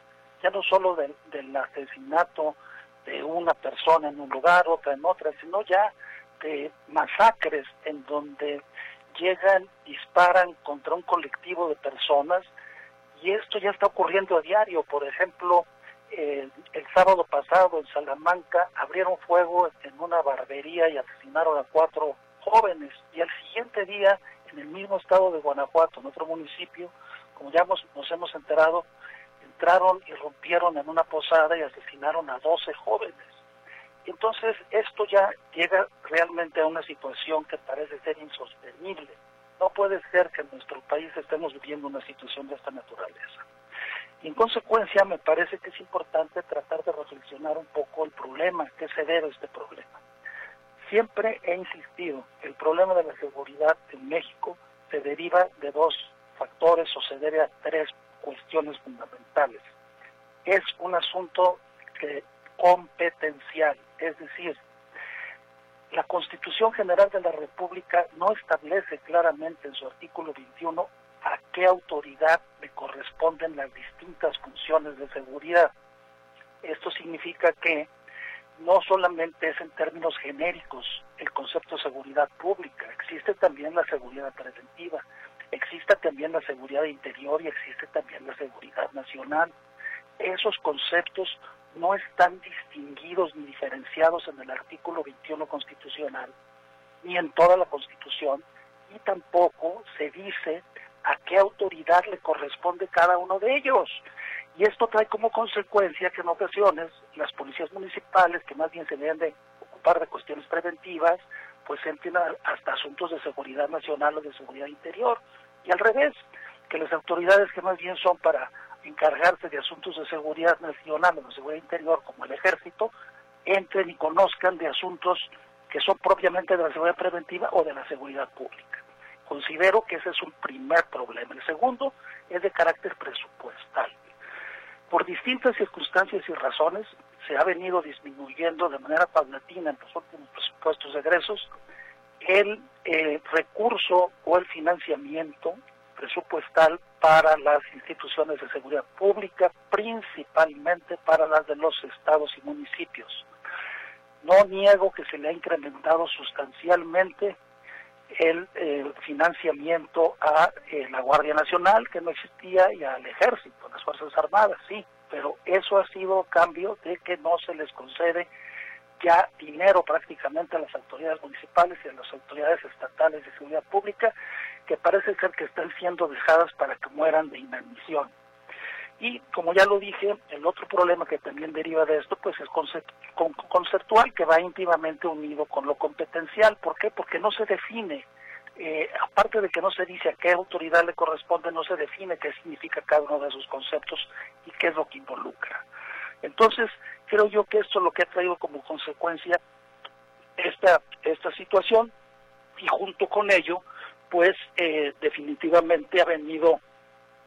ya 0.45 0.51
no 0.51 0.63
solo 0.63 0.95
del 0.95 1.57
asesinato 1.57 2.55
de 3.07 3.23
una 3.23 3.55
persona 3.55 4.09
en 4.09 4.21
un 4.21 4.29
lugar, 4.29 4.67
otra 4.69 4.93
en 4.93 5.05
otra, 5.05 5.31
sino 5.41 5.63
ya 5.63 5.93
de 6.43 6.71
masacres 6.89 7.67
en 7.85 8.05
donde 8.07 8.63
llegan, 9.19 9.69
disparan 9.85 10.55
contra 10.63 10.95
un 10.95 11.03
colectivo 11.03 11.69
de 11.69 11.77
personas 11.77 12.45
y 13.23 13.31
esto 13.31 13.59
ya 13.59 13.71
está 13.71 13.87
ocurriendo 13.87 14.37
a 14.37 14.43
diario. 14.43 14.83
Por 14.83 15.07
ejemplo, 15.07 15.65
el, 16.11 16.51
sábado 16.95 17.25
pasado 17.25 17.79
en 17.79 17.87
Salamanca 17.87 18.69
abrieron 18.75 19.17
fuego 19.27 19.71
en 19.83 19.99
una 19.99 20.21
barbería 20.23 20.89
y 20.89 20.99
asesinaron 20.99 21.59
a 21.59 21.65
cuatro 21.65 22.15
jóvenes. 22.41 22.93
Y 23.15 23.21
al 23.21 23.29
siguiente 23.43 23.85
día, 23.87 24.19
en 24.53 24.59
el 24.59 24.67
mismo 24.67 24.99
estado 24.99 25.33
de 25.33 25.41
Guanajuato, 25.41 26.01
en 26.01 26.07
otro 26.07 26.27
municipio, 26.27 26.91
como 27.35 27.51
ya 27.51 27.65
nos 27.65 28.11
hemos 28.11 28.35
enterado, 28.35 28.85
entraron 29.65 30.03
y 30.07 30.13
rompieron 30.13 30.77
en 30.77 30.89
una 30.89 31.05
posada 31.05 31.57
y 31.57 31.63
asesinaron 31.63 32.29
a 32.29 32.39
12 32.39 32.75
jóvenes. 32.75 33.15
Entonces, 34.05 34.57
esto 34.71 35.07
ya 35.07 35.31
llega 35.55 35.87
realmente 36.11 36.61
a 36.61 36.67
una 36.67 36.83
situación 36.83 37.45
que 37.47 37.57
parece 37.57 37.99
ser 38.01 38.19
insostenible. 38.19 39.09
No 39.59 39.71
puede 39.71 40.03
ser 40.11 40.29
que 40.31 40.43
en 40.43 40.51
nuestro 40.53 40.83
país 40.83 41.11
estemos 41.17 41.55
viviendo 41.55 41.87
una 41.87 42.05
situación 42.05 42.47
de 42.49 42.57
esta 42.57 42.71
naturaleza. 42.73 43.41
Y 44.23 44.29
en 44.29 44.35
consecuencia, 44.35 45.03
me 45.07 45.17
parece 45.17 45.57
que 45.57 45.71
es 45.71 45.81
importante 45.81 46.43
tratar 46.43 46.85
de 46.85 46.93
reflexionar 46.93 47.57
un 47.57 47.67
poco 47.67 48.05
el 48.05 48.11
problema, 48.11 48.71
qué 48.79 48.89
se 48.89 49.05
debe 49.07 49.29
a 49.29 49.31
este 49.31 49.49
problema. 49.49 49.99
Siempre 50.91 51.41
he 51.43 51.55
insistido 51.55 52.25
el 52.43 52.53
problema 52.55 52.93
de 52.93 53.05
la 53.05 53.17
seguridad 53.17 53.79
en 53.93 54.09
México 54.11 54.59
se 54.91 55.01
deriva 55.01 55.49
de 55.63 55.73
dos 55.73 55.95
factores 56.39 56.89
o 56.95 57.01
se 57.01 57.19
debe 57.19 57.41
a 57.41 57.49
tres 57.63 57.89
cuestiones 58.25 58.79
fundamentales. 58.79 59.61
Es 60.45 60.63
un 60.79 60.95
asunto 60.95 61.59
competencial, 62.57 63.79
es 63.99 64.19
decir, 64.19 64.57
la 65.93 66.03
Constitución 66.05 66.73
General 66.73 67.09
de 67.11 67.21
la 67.21 67.33
República 67.33 68.07
no 68.17 68.33
establece 68.33 68.99
claramente 68.99 69.69
en 69.69 69.75
su 69.75 69.87
artículo 69.87 70.33
21 70.33 70.89
a 71.23 71.39
qué 71.53 71.67
autoridad 71.67 72.41
le 72.61 72.69
corresponden 72.71 73.57
las 73.57 73.73
distintas 73.73 74.37
funciones 74.39 74.99
de 74.99 75.09
seguridad. 75.11 75.71
Esto 76.63 76.91
significa 76.91 77.53
que 77.53 77.89
no 78.59 78.81
solamente 78.83 79.49
es 79.49 79.61
en 79.61 79.71
términos 79.71 80.17
genéricos 80.19 80.87
el 81.19 81.31
concepto 81.33 81.77
de 81.77 81.83
seguridad 81.83 82.29
pública, 82.39 82.87
existe 82.93 83.35
también 83.35 83.75
la 83.75 83.85
seguridad 83.85 84.33
preventiva, 84.35 85.01
existe 85.55 85.97
también 85.97 86.33
la 86.33 86.41
seguridad 86.43 86.85
interior 86.85 87.41
y 87.43 87.49
existe 87.49 87.87
también 87.89 88.27
la 88.27 88.37
seguridad 88.37 88.91
nacional. 88.93 89.53
Esos 90.19 90.57
conceptos 90.59 91.29
no 91.77 91.95
están 91.95 92.41
distinguidos 92.41 93.35
ni 93.35 93.47
diferenciados 93.47 94.27
en 94.29 94.41
el 94.41 94.51
artículo 94.51 95.03
21 95.03 95.47
constitucional, 95.47 96.31
ni 97.03 97.17
en 97.17 97.31
toda 97.33 97.57
la 97.57 97.67
constitución, 97.67 98.43
y 98.95 98.99
tampoco 99.01 99.83
se 99.99 100.11
dice 100.11 100.63
a 101.05 101.17
qué 101.27 101.39
autoridad 101.39 102.05
le 102.11 102.19
corresponde 102.19 102.89
cada 102.89 103.19
uno 103.19 103.39
de 103.39 103.57
ellos. 103.57 103.91
Y 104.57 104.63
esto 104.63 104.87
trae 104.87 105.07
como 105.07 105.31
consecuencia 105.31 106.11
que 106.11 106.21
en 106.21 106.29
ocasiones 106.29 106.91
las 107.17 107.33
policías 107.33 107.73
municipales, 107.73 108.43
que 108.45 108.55
más 108.55 108.71
bien 108.71 108.87
se 108.87 108.97
deben 108.97 109.19
de 109.19 109.35
ocupar 109.61 109.99
de 109.99 110.07
cuestiones 110.07 110.47
preventivas, 110.47 111.19
pues 111.67 111.85
entren 111.87 112.17
hasta 112.17 112.73
asuntos 112.73 113.11
de 113.11 113.21
seguridad 113.21 113.69
nacional 113.69 114.19
o 114.19 114.21
de 114.21 114.33
seguridad 114.35 114.67
interior. 114.67 115.19
Y 115.65 115.73
al 115.73 115.79
revés, 115.79 116.15
que 116.69 116.79
las 116.79 116.93
autoridades 116.93 117.51
que 117.53 117.63
más 117.63 117.79
bien 117.79 117.97
son 117.97 118.19
para 118.19 118.51
encargarse 118.85 119.49
de 119.49 119.59
asuntos 119.59 119.97
de 119.97 120.07
seguridad 120.07 120.59
nacional 120.61 121.19
o 121.19 121.29
de 121.29 121.35
seguridad 121.35 121.63
interior, 121.63 122.03
como 122.05 122.25
el 122.25 122.33
ejército, 122.33 122.91
entren 123.45 123.91
y 123.91 123.95
conozcan 123.95 124.59
de 124.59 124.67
asuntos 124.67 125.19
que 125.71 125.81
son 125.81 125.99
propiamente 125.99 126.57
de 126.57 126.63
la 126.63 126.73
seguridad 126.73 126.97
preventiva 126.97 127.49
o 127.53 127.65
de 127.65 127.75
la 127.75 127.87
seguridad 127.89 128.29
pública. 128.31 128.79
Considero 129.27 129.83
que 129.83 129.97
ese 129.97 130.11
es 130.11 130.23
un 130.23 130.33
primer 130.33 130.85
problema. 130.85 131.35
El 131.35 131.45
segundo 131.47 131.93
es 132.29 132.43
de 132.43 132.51
carácter 132.51 132.95
presupuestal. 132.97 133.91
Por 134.91 135.05
distintas 135.05 135.57
circunstancias 135.57 136.23
y 136.29 136.33
razones 136.35 136.87
se 137.27 137.37
ha 137.37 137.45
venido 137.45 137.83
disminuyendo 137.83 138.69
de 138.69 138.79
manera 138.79 139.07
paulatina 139.07 139.71
en 139.71 139.79
los 139.81 139.97
últimos 139.97 140.29
presupuestos 140.29 140.93
de 140.93 141.01
egresos 141.01 141.51
el 142.29 142.61
eh, 142.85 143.21
recurso 143.33 144.13
o 144.25 144.39
el 144.39 144.47
financiamiento 144.47 145.55
presupuestal 145.97 146.79
para 147.01 147.37
las 147.39 147.61
instituciones 147.75 148.41
de 148.41 148.49
seguridad 148.51 148.85
pública, 148.99 149.51
principalmente 149.71 150.99
para 151.05 151.27
las 151.27 151.47
de 151.47 151.57
los 151.57 151.75
estados 151.85 152.31
y 152.37 152.47
municipios. 152.47 153.25
No 154.23 154.45
niego 154.47 154.91
que 154.93 155.05
se 155.07 155.19
le 155.19 155.29
ha 155.29 155.33
incrementado 155.33 156.07
sustancialmente 156.09 157.37
el, 158.19 158.49
financiamiento 159.07 160.17
a 160.21 160.51
eh, 160.71 160.87
la 160.91 161.01
Guardia 161.01 161.35
Nacional, 161.35 161.89
que 161.91 162.01
no 162.01 162.11
existía, 162.11 162.73
y 162.73 162.85
al 162.85 163.05
Ejército, 163.05 163.69
las 163.71 163.83
Fuerzas 163.83 164.17
Armadas, 164.17 164.59
sí, 164.69 164.85
pero 165.11 165.37
eso 165.45 165.79
ha 165.79 165.87
sido 165.89 166.25
cambio 166.25 166.79
de 166.85 166.97
que 166.99 167.17
no 167.19 167.37
se 167.45 167.55
les 167.55 167.71
concede 167.73 168.27
ya 169.05 169.29
dinero 169.39 169.83
prácticamente 169.83 170.57
a 170.57 170.61
las 170.61 170.75
autoridades 170.75 171.23
municipales 171.23 171.79
y 171.85 171.89
a 171.89 171.93
las 171.93 172.13
autoridades 172.13 172.65
estatales 172.65 173.25
de 173.25 173.33
seguridad 173.33 173.63
pública, 173.65 174.13
que 174.67 174.77
parece 174.77 175.15
ser 175.17 175.31
que 175.33 175.45
están 175.45 175.71
siendo 175.79 176.09
dejadas 176.09 176.53
para 176.55 176.75
que 176.77 176.89
mueran 176.91 177.29
de 177.29 177.39
inanición. 177.39 178.11
Y 179.01 179.19
como 179.35 179.53
ya 179.53 179.67
lo 179.67 179.79
dije, 179.79 180.17
el 180.31 180.47
otro 180.47 180.67
problema 180.67 181.05
que 181.05 181.19
también 181.19 181.53
deriva 181.53 181.85
de 181.85 181.99
esto, 181.99 182.17
pues 182.17 182.37
es 182.41 182.49
conceptual, 183.49 184.15
que 184.15 184.25
va 184.25 184.41
íntimamente 184.41 185.07
unido 185.07 185.45
con 185.47 185.67
lo 185.67 185.75
competencial. 185.75 186.57
¿Por 186.57 186.77
qué? 186.77 186.91
Porque 186.91 187.19
no 187.19 187.31
se 187.31 187.45
define, 187.45 188.05
eh, 188.57 188.89
aparte 189.03 189.41
de 189.41 189.51
que 189.51 189.61
no 189.61 189.71
se 189.71 189.85
dice 189.85 190.11
a 190.11 190.15
qué 190.15 190.31
autoridad 190.31 190.85
le 190.87 190.95
corresponde, 190.95 191.51
no 191.53 191.65
se 191.65 191.77
define 191.77 192.17
qué 192.17 192.33
significa 192.35 192.81
cada 192.83 193.03
uno 193.03 193.19
de 193.19 193.29
esos 193.29 193.47
conceptos 193.49 194.09
y 194.47 194.53
qué 194.53 194.69
es 194.69 194.75
lo 194.75 194.89
que 194.89 194.99
involucra. 194.99 195.65
Entonces, 196.25 196.71
creo 197.07 197.27
yo 197.27 197.45
que 197.45 197.59
esto 197.59 197.79
es 197.79 197.85
lo 197.85 197.93
que 197.93 198.03
ha 198.03 198.07
traído 198.07 198.37
como 198.37 198.63
consecuencia 198.63 199.39
esta, 200.37 200.81
esta 201.03 201.31
situación 201.33 201.93
y 202.59 202.67
junto 202.69 203.07
con 203.09 203.31
ello, 203.31 203.63
pues 204.11 204.37
eh, 204.57 204.93
definitivamente 205.01 206.01
ha 206.01 206.05
venido 206.05 206.61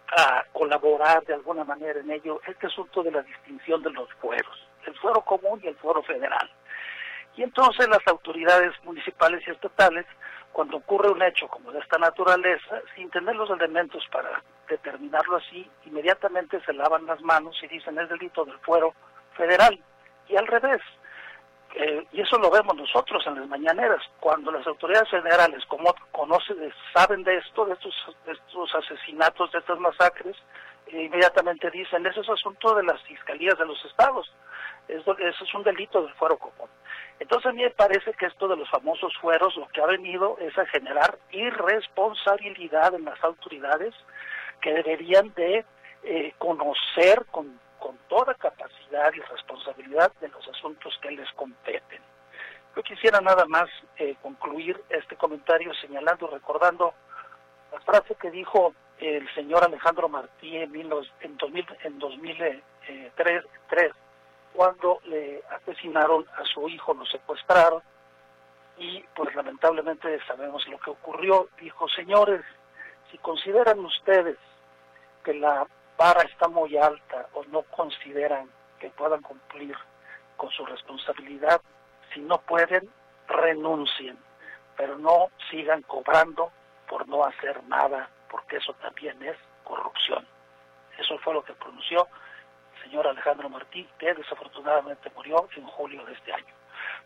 a 0.10 0.46
colaborar 0.54 1.24
de 1.26 1.34
alguna 1.34 1.64
manera 1.64 2.00
en 2.00 2.10
ello 2.10 2.42
este 2.48 2.68
asunto 2.68 3.04
de 3.04 3.12
la 3.12 3.22
distinción 3.22 3.84
de 3.84 3.92
los 3.92 4.12
fueros, 4.14 4.68
el 4.86 4.96
fuero 4.96 5.22
común 5.22 5.60
y 5.64 5.68
el 5.68 5.76
fuero 5.76 6.02
federal. 6.04 6.50
Y 7.36 7.44
entonces 7.44 7.88
las 7.88 8.06
autoridades 8.08 8.74
municipales 8.84 9.44
y 9.46 9.52
estatales, 9.52 10.06
cuando 10.54 10.78
ocurre 10.78 11.12
un 11.12 11.22
hecho 11.22 11.48
como 11.50 11.72
de 11.72 11.80
esta 11.80 12.00
naturaleza, 12.00 12.82
sin 12.96 13.12
tener 13.12 13.36
los 13.36 13.50
elementos 13.52 14.04
para 14.12 14.42
determinarlo 14.70 15.38
así, 15.38 15.70
inmediatamente 15.86 16.62
se 16.66 16.74
lavan 16.74 17.06
las 17.06 17.22
manos 17.22 17.56
y 17.64 17.68
dicen 17.68 17.98
es 18.00 18.10
delito 18.10 18.46
del 18.46 18.58
fuero 18.60 18.94
federal. 19.36 19.80
Y 20.28 20.36
al 20.36 20.48
revés, 20.48 20.82
eh, 21.76 22.06
y 22.12 22.22
eso 22.22 22.38
lo 22.38 22.50
vemos 22.50 22.76
nosotros 22.76 23.24
en 23.28 23.36
las 23.36 23.48
mañaneras, 23.48 24.02
cuando 24.20 24.52
las 24.52 24.66
autoridades 24.66 25.10
federales 25.10 25.66
como 25.68 25.94
conocen, 26.12 26.58
saben 26.94 27.24
de 27.24 27.38
esto, 27.38 27.66
de 27.66 27.74
estos, 27.74 28.76
asesinatos, 28.76 29.52
de 29.52 29.60
estas 29.60 29.80
masacres, 29.80 30.36
eh, 30.88 31.04
inmediatamente 31.04 31.70
dicen, 31.70 32.06
ese 32.06 32.22
es 32.22 32.30
asunto 32.30 32.74
de 32.76 32.84
las 32.84 33.02
fiscalías 33.04 33.58
de 33.58 33.66
los 33.66 33.84
estados, 33.86 34.34
eso, 34.88 35.18
eso 35.18 35.44
es 35.44 35.54
un 35.54 35.64
delito 35.64 36.02
del 36.02 36.14
fuero 36.16 36.38
común. 36.38 36.70
Entonces 37.20 37.48
a 37.48 37.54
mí 37.54 37.64
me 37.64 37.70
parece 37.72 38.14
que 38.14 38.28
esto 38.28 38.48
de 38.48 38.56
los 38.56 38.70
famosos 38.70 39.14
fueros 39.20 39.56
lo 39.58 39.68
que 39.70 39.82
ha 39.82 39.88
venido 39.88 40.38
es 40.40 40.58
a 40.58 40.66
generar 40.68 41.18
irresponsabilidad 41.32 42.94
en 42.94 43.06
las 43.06 43.22
autoridades 43.24 43.94
que 44.62 44.74
deberían 44.74 45.34
de 45.34 45.66
eh, 46.04 46.34
conocer 46.38 47.26
con 47.32 47.60
con 47.80 47.98
toda 48.10 48.34
capacidad 48.34 49.14
y 49.14 49.20
responsabilidad 49.22 50.12
de 50.20 50.28
los 50.30 50.48
asuntos 50.50 50.98
que 51.02 51.12
les 51.12 51.32
competen. 51.34 52.02
Yo 52.76 52.84
quisiera 52.84 53.22
nada 53.22 53.46
más 53.46 53.70
eh, 53.98 54.16
concluir 54.22 54.82
este 54.90 55.16
comentario 55.16 55.74
señalando, 55.76 56.28
recordando 56.28 56.94
la 57.72 57.80
frase 57.82 58.16
que 58.16 58.30
dijo 58.30 58.74
el 59.00 59.28
señor 59.34 59.64
Alejandro 59.64 60.10
Martí 60.10 60.58
en, 60.58 60.76
en, 60.76 61.38
2003, 61.38 62.62
eh, 62.88 63.12
cuando 64.54 65.00
le 65.06 65.42
asesinaron 65.50 66.26
a 66.36 66.44
su 66.46 66.68
hijo, 66.70 66.94
lo 66.94 67.06
secuestraron 67.06 67.82
y 68.78 69.04
pues 69.16 69.34
lamentablemente 69.36 70.20
sabemos 70.28 70.68
lo 70.68 70.78
que 70.80 70.92
ocurrió. 70.92 71.50
Dijo, 71.60 71.88
señores, 71.90 72.42
si 73.12 73.18
consideran 73.20 73.80
ustedes 73.80 74.38
que 75.24 75.34
la 75.34 75.68
vara 75.98 76.22
está 76.24 76.48
muy 76.48 76.78
alta 76.78 77.28
o 77.34 77.44
no 77.46 77.64
consideran 77.64 78.50
que 78.80 78.90
puedan 78.92 79.22
cumplir 79.22 79.76
con 80.36 80.50
su 80.52 80.66
responsabilidad, 80.66 81.62
si 82.14 82.22
no 82.22 82.40
pueden, 82.42 82.90
renuncien, 83.28 84.18
pero 84.76 84.98
no 84.98 85.30
sigan 85.50 85.82
cobrando 85.84 86.52
por 86.88 87.08
no 87.08 87.26
hacer 87.26 87.64
nada, 87.66 88.10
porque 88.30 88.58
eso 88.58 88.74
también 88.76 89.22
es 89.24 89.36
corrupción. 89.64 90.26
Eso 90.98 91.18
fue 91.20 91.34
lo 91.34 91.44
que 91.44 91.54
pronunció 91.54 92.08
el 92.76 92.84
señor 92.84 93.08
Alejandro 93.08 93.50
Martí, 93.50 93.88
que 93.98 94.14
desafortunadamente 94.14 95.12
murió 95.16 95.48
en 95.56 95.66
julio 95.66 96.06
de 96.06 96.14
este 96.14 96.32
año. 96.32 96.54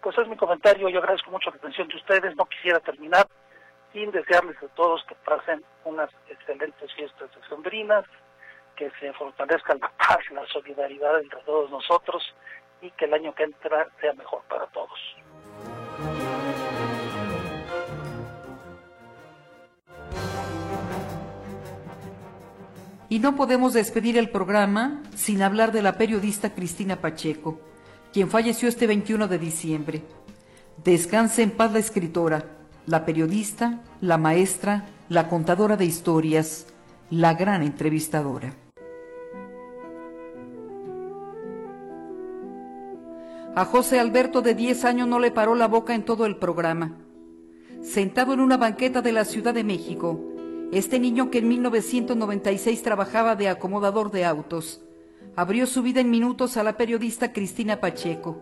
Pues 0.01 0.17
es 0.17 0.27
mi 0.27 0.35
comentario, 0.35 0.89
yo 0.89 0.99
agradezco 0.99 1.31
mucho 1.31 1.49
la 1.49 1.57
atención 1.57 1.87
de 1.87 1.95
ustedes, 1.95 2.35
no 2.35 2.45
quisiera 2.45 2.79
terminar 2.79 3.25
sin 3.93 4.11
desearles 4.11 4.57
a 4.63 4.67
todos 4.75 5.03
que 5.07 5.15
pasen 5.25 5.63
unas 5.85 6.09
excelentes 6.29 6.93
fiestas 6.93 7.29
de 7.35 7.47
sembrinas, 7.47 8.05
que 8.75 8.89
se 8.99 9.13
fortalezca 9.13 9.75
la 9.75 9.91
paz, 9.97 10.19
la 10.31 10.45
solidaridad 10.47 11.19
entre 11.19 11.39
todos 11.41 11.69
nosotros 11.69 12.23
y 12.81 12.89
que 12.91 13.05
el 13.05 13.13
año 13.13 13.33
que 13.35 13.43
entra 13.43 13.87
sea 13.99 14.13
mejor 14.13 14.41
para 14.49 14.65
todos. 14.67 14.99
Y 23.09 23.19
no 23.19 23.35
podemos 23.35 23.73
despedir 23.73 24.17
el 24.17 24.29
programa 24.29 25.03
sin 25.13 25.41
hablar 25.41 25.73
de 25.73 25.81
la 25.81 25.97
periodista 25.97 26.55
Cristina 26.55 27.01
Pacheco, 27.01 27.59
quien 28.13 28.29
falleció 28.29 28.69
este 28.69 28.87
21 28.87 29.27
de 29.27 29.37
diciembre. 29.37 30.01
Descanse 30.77 31.43
en 31.43 31.51
paz 31.51 31.73
la 31.73 31.79
escritora, 31.79 32.60
la 32.87 33.05
periodista, 33.05 33.81
la 34.01 34.17
maestra, 34.17 34.85
la 35.09 35.27
contadora 35.29 35.77
de 35.77 35.85
historias, 35.85 36.67
la 37.09 37.33
gran 37.33 37.61
entrevistadora. 37.61 38.53
A 43.53 43.65
José 43.65 43.99
Alberto 43.99 44.41
de 44.41 44.55
10 44.55 44.85
años 44.85 45.07
no 45.07 45.19
le 45.19 45.29
paró 45.29 45.55
la 45.55 45.67
boca 45.67 45.93
en 45.93 46.03
todo 46.03 46.25
el 46.25 46.37
programa. 46.37 46.97
Sentado 47.83 48.33
en 48.33 48.39
una 48.39 48.57
banqueta 48.57 49.01
de 49.01 49.11
la 49.11 49.25
Ciudad 49.25 49.53
de 49.53 49.65
México, 49.65 50.21
este 50.71 50.99
niño 50.99 51.29
que 51.29 51.39
en 51.39 51.49
1996 51.49 52.81
trabajaba 52.81 53.35
de 53.35 53.49
acomodador 53.49 54.09
de 54.09 54.23
autos, 54.23 54.81
abrió 55.35 55.67
su 55.67 55.83
vida 55.83 55.99
en 55.99 56.09
minutos 56.09 56.55
a 56.55 56.63
la 56.63 56.77
periodista 56.77 57.33
Cristina 57.33 57.81
Pacheco, 57.81 58.39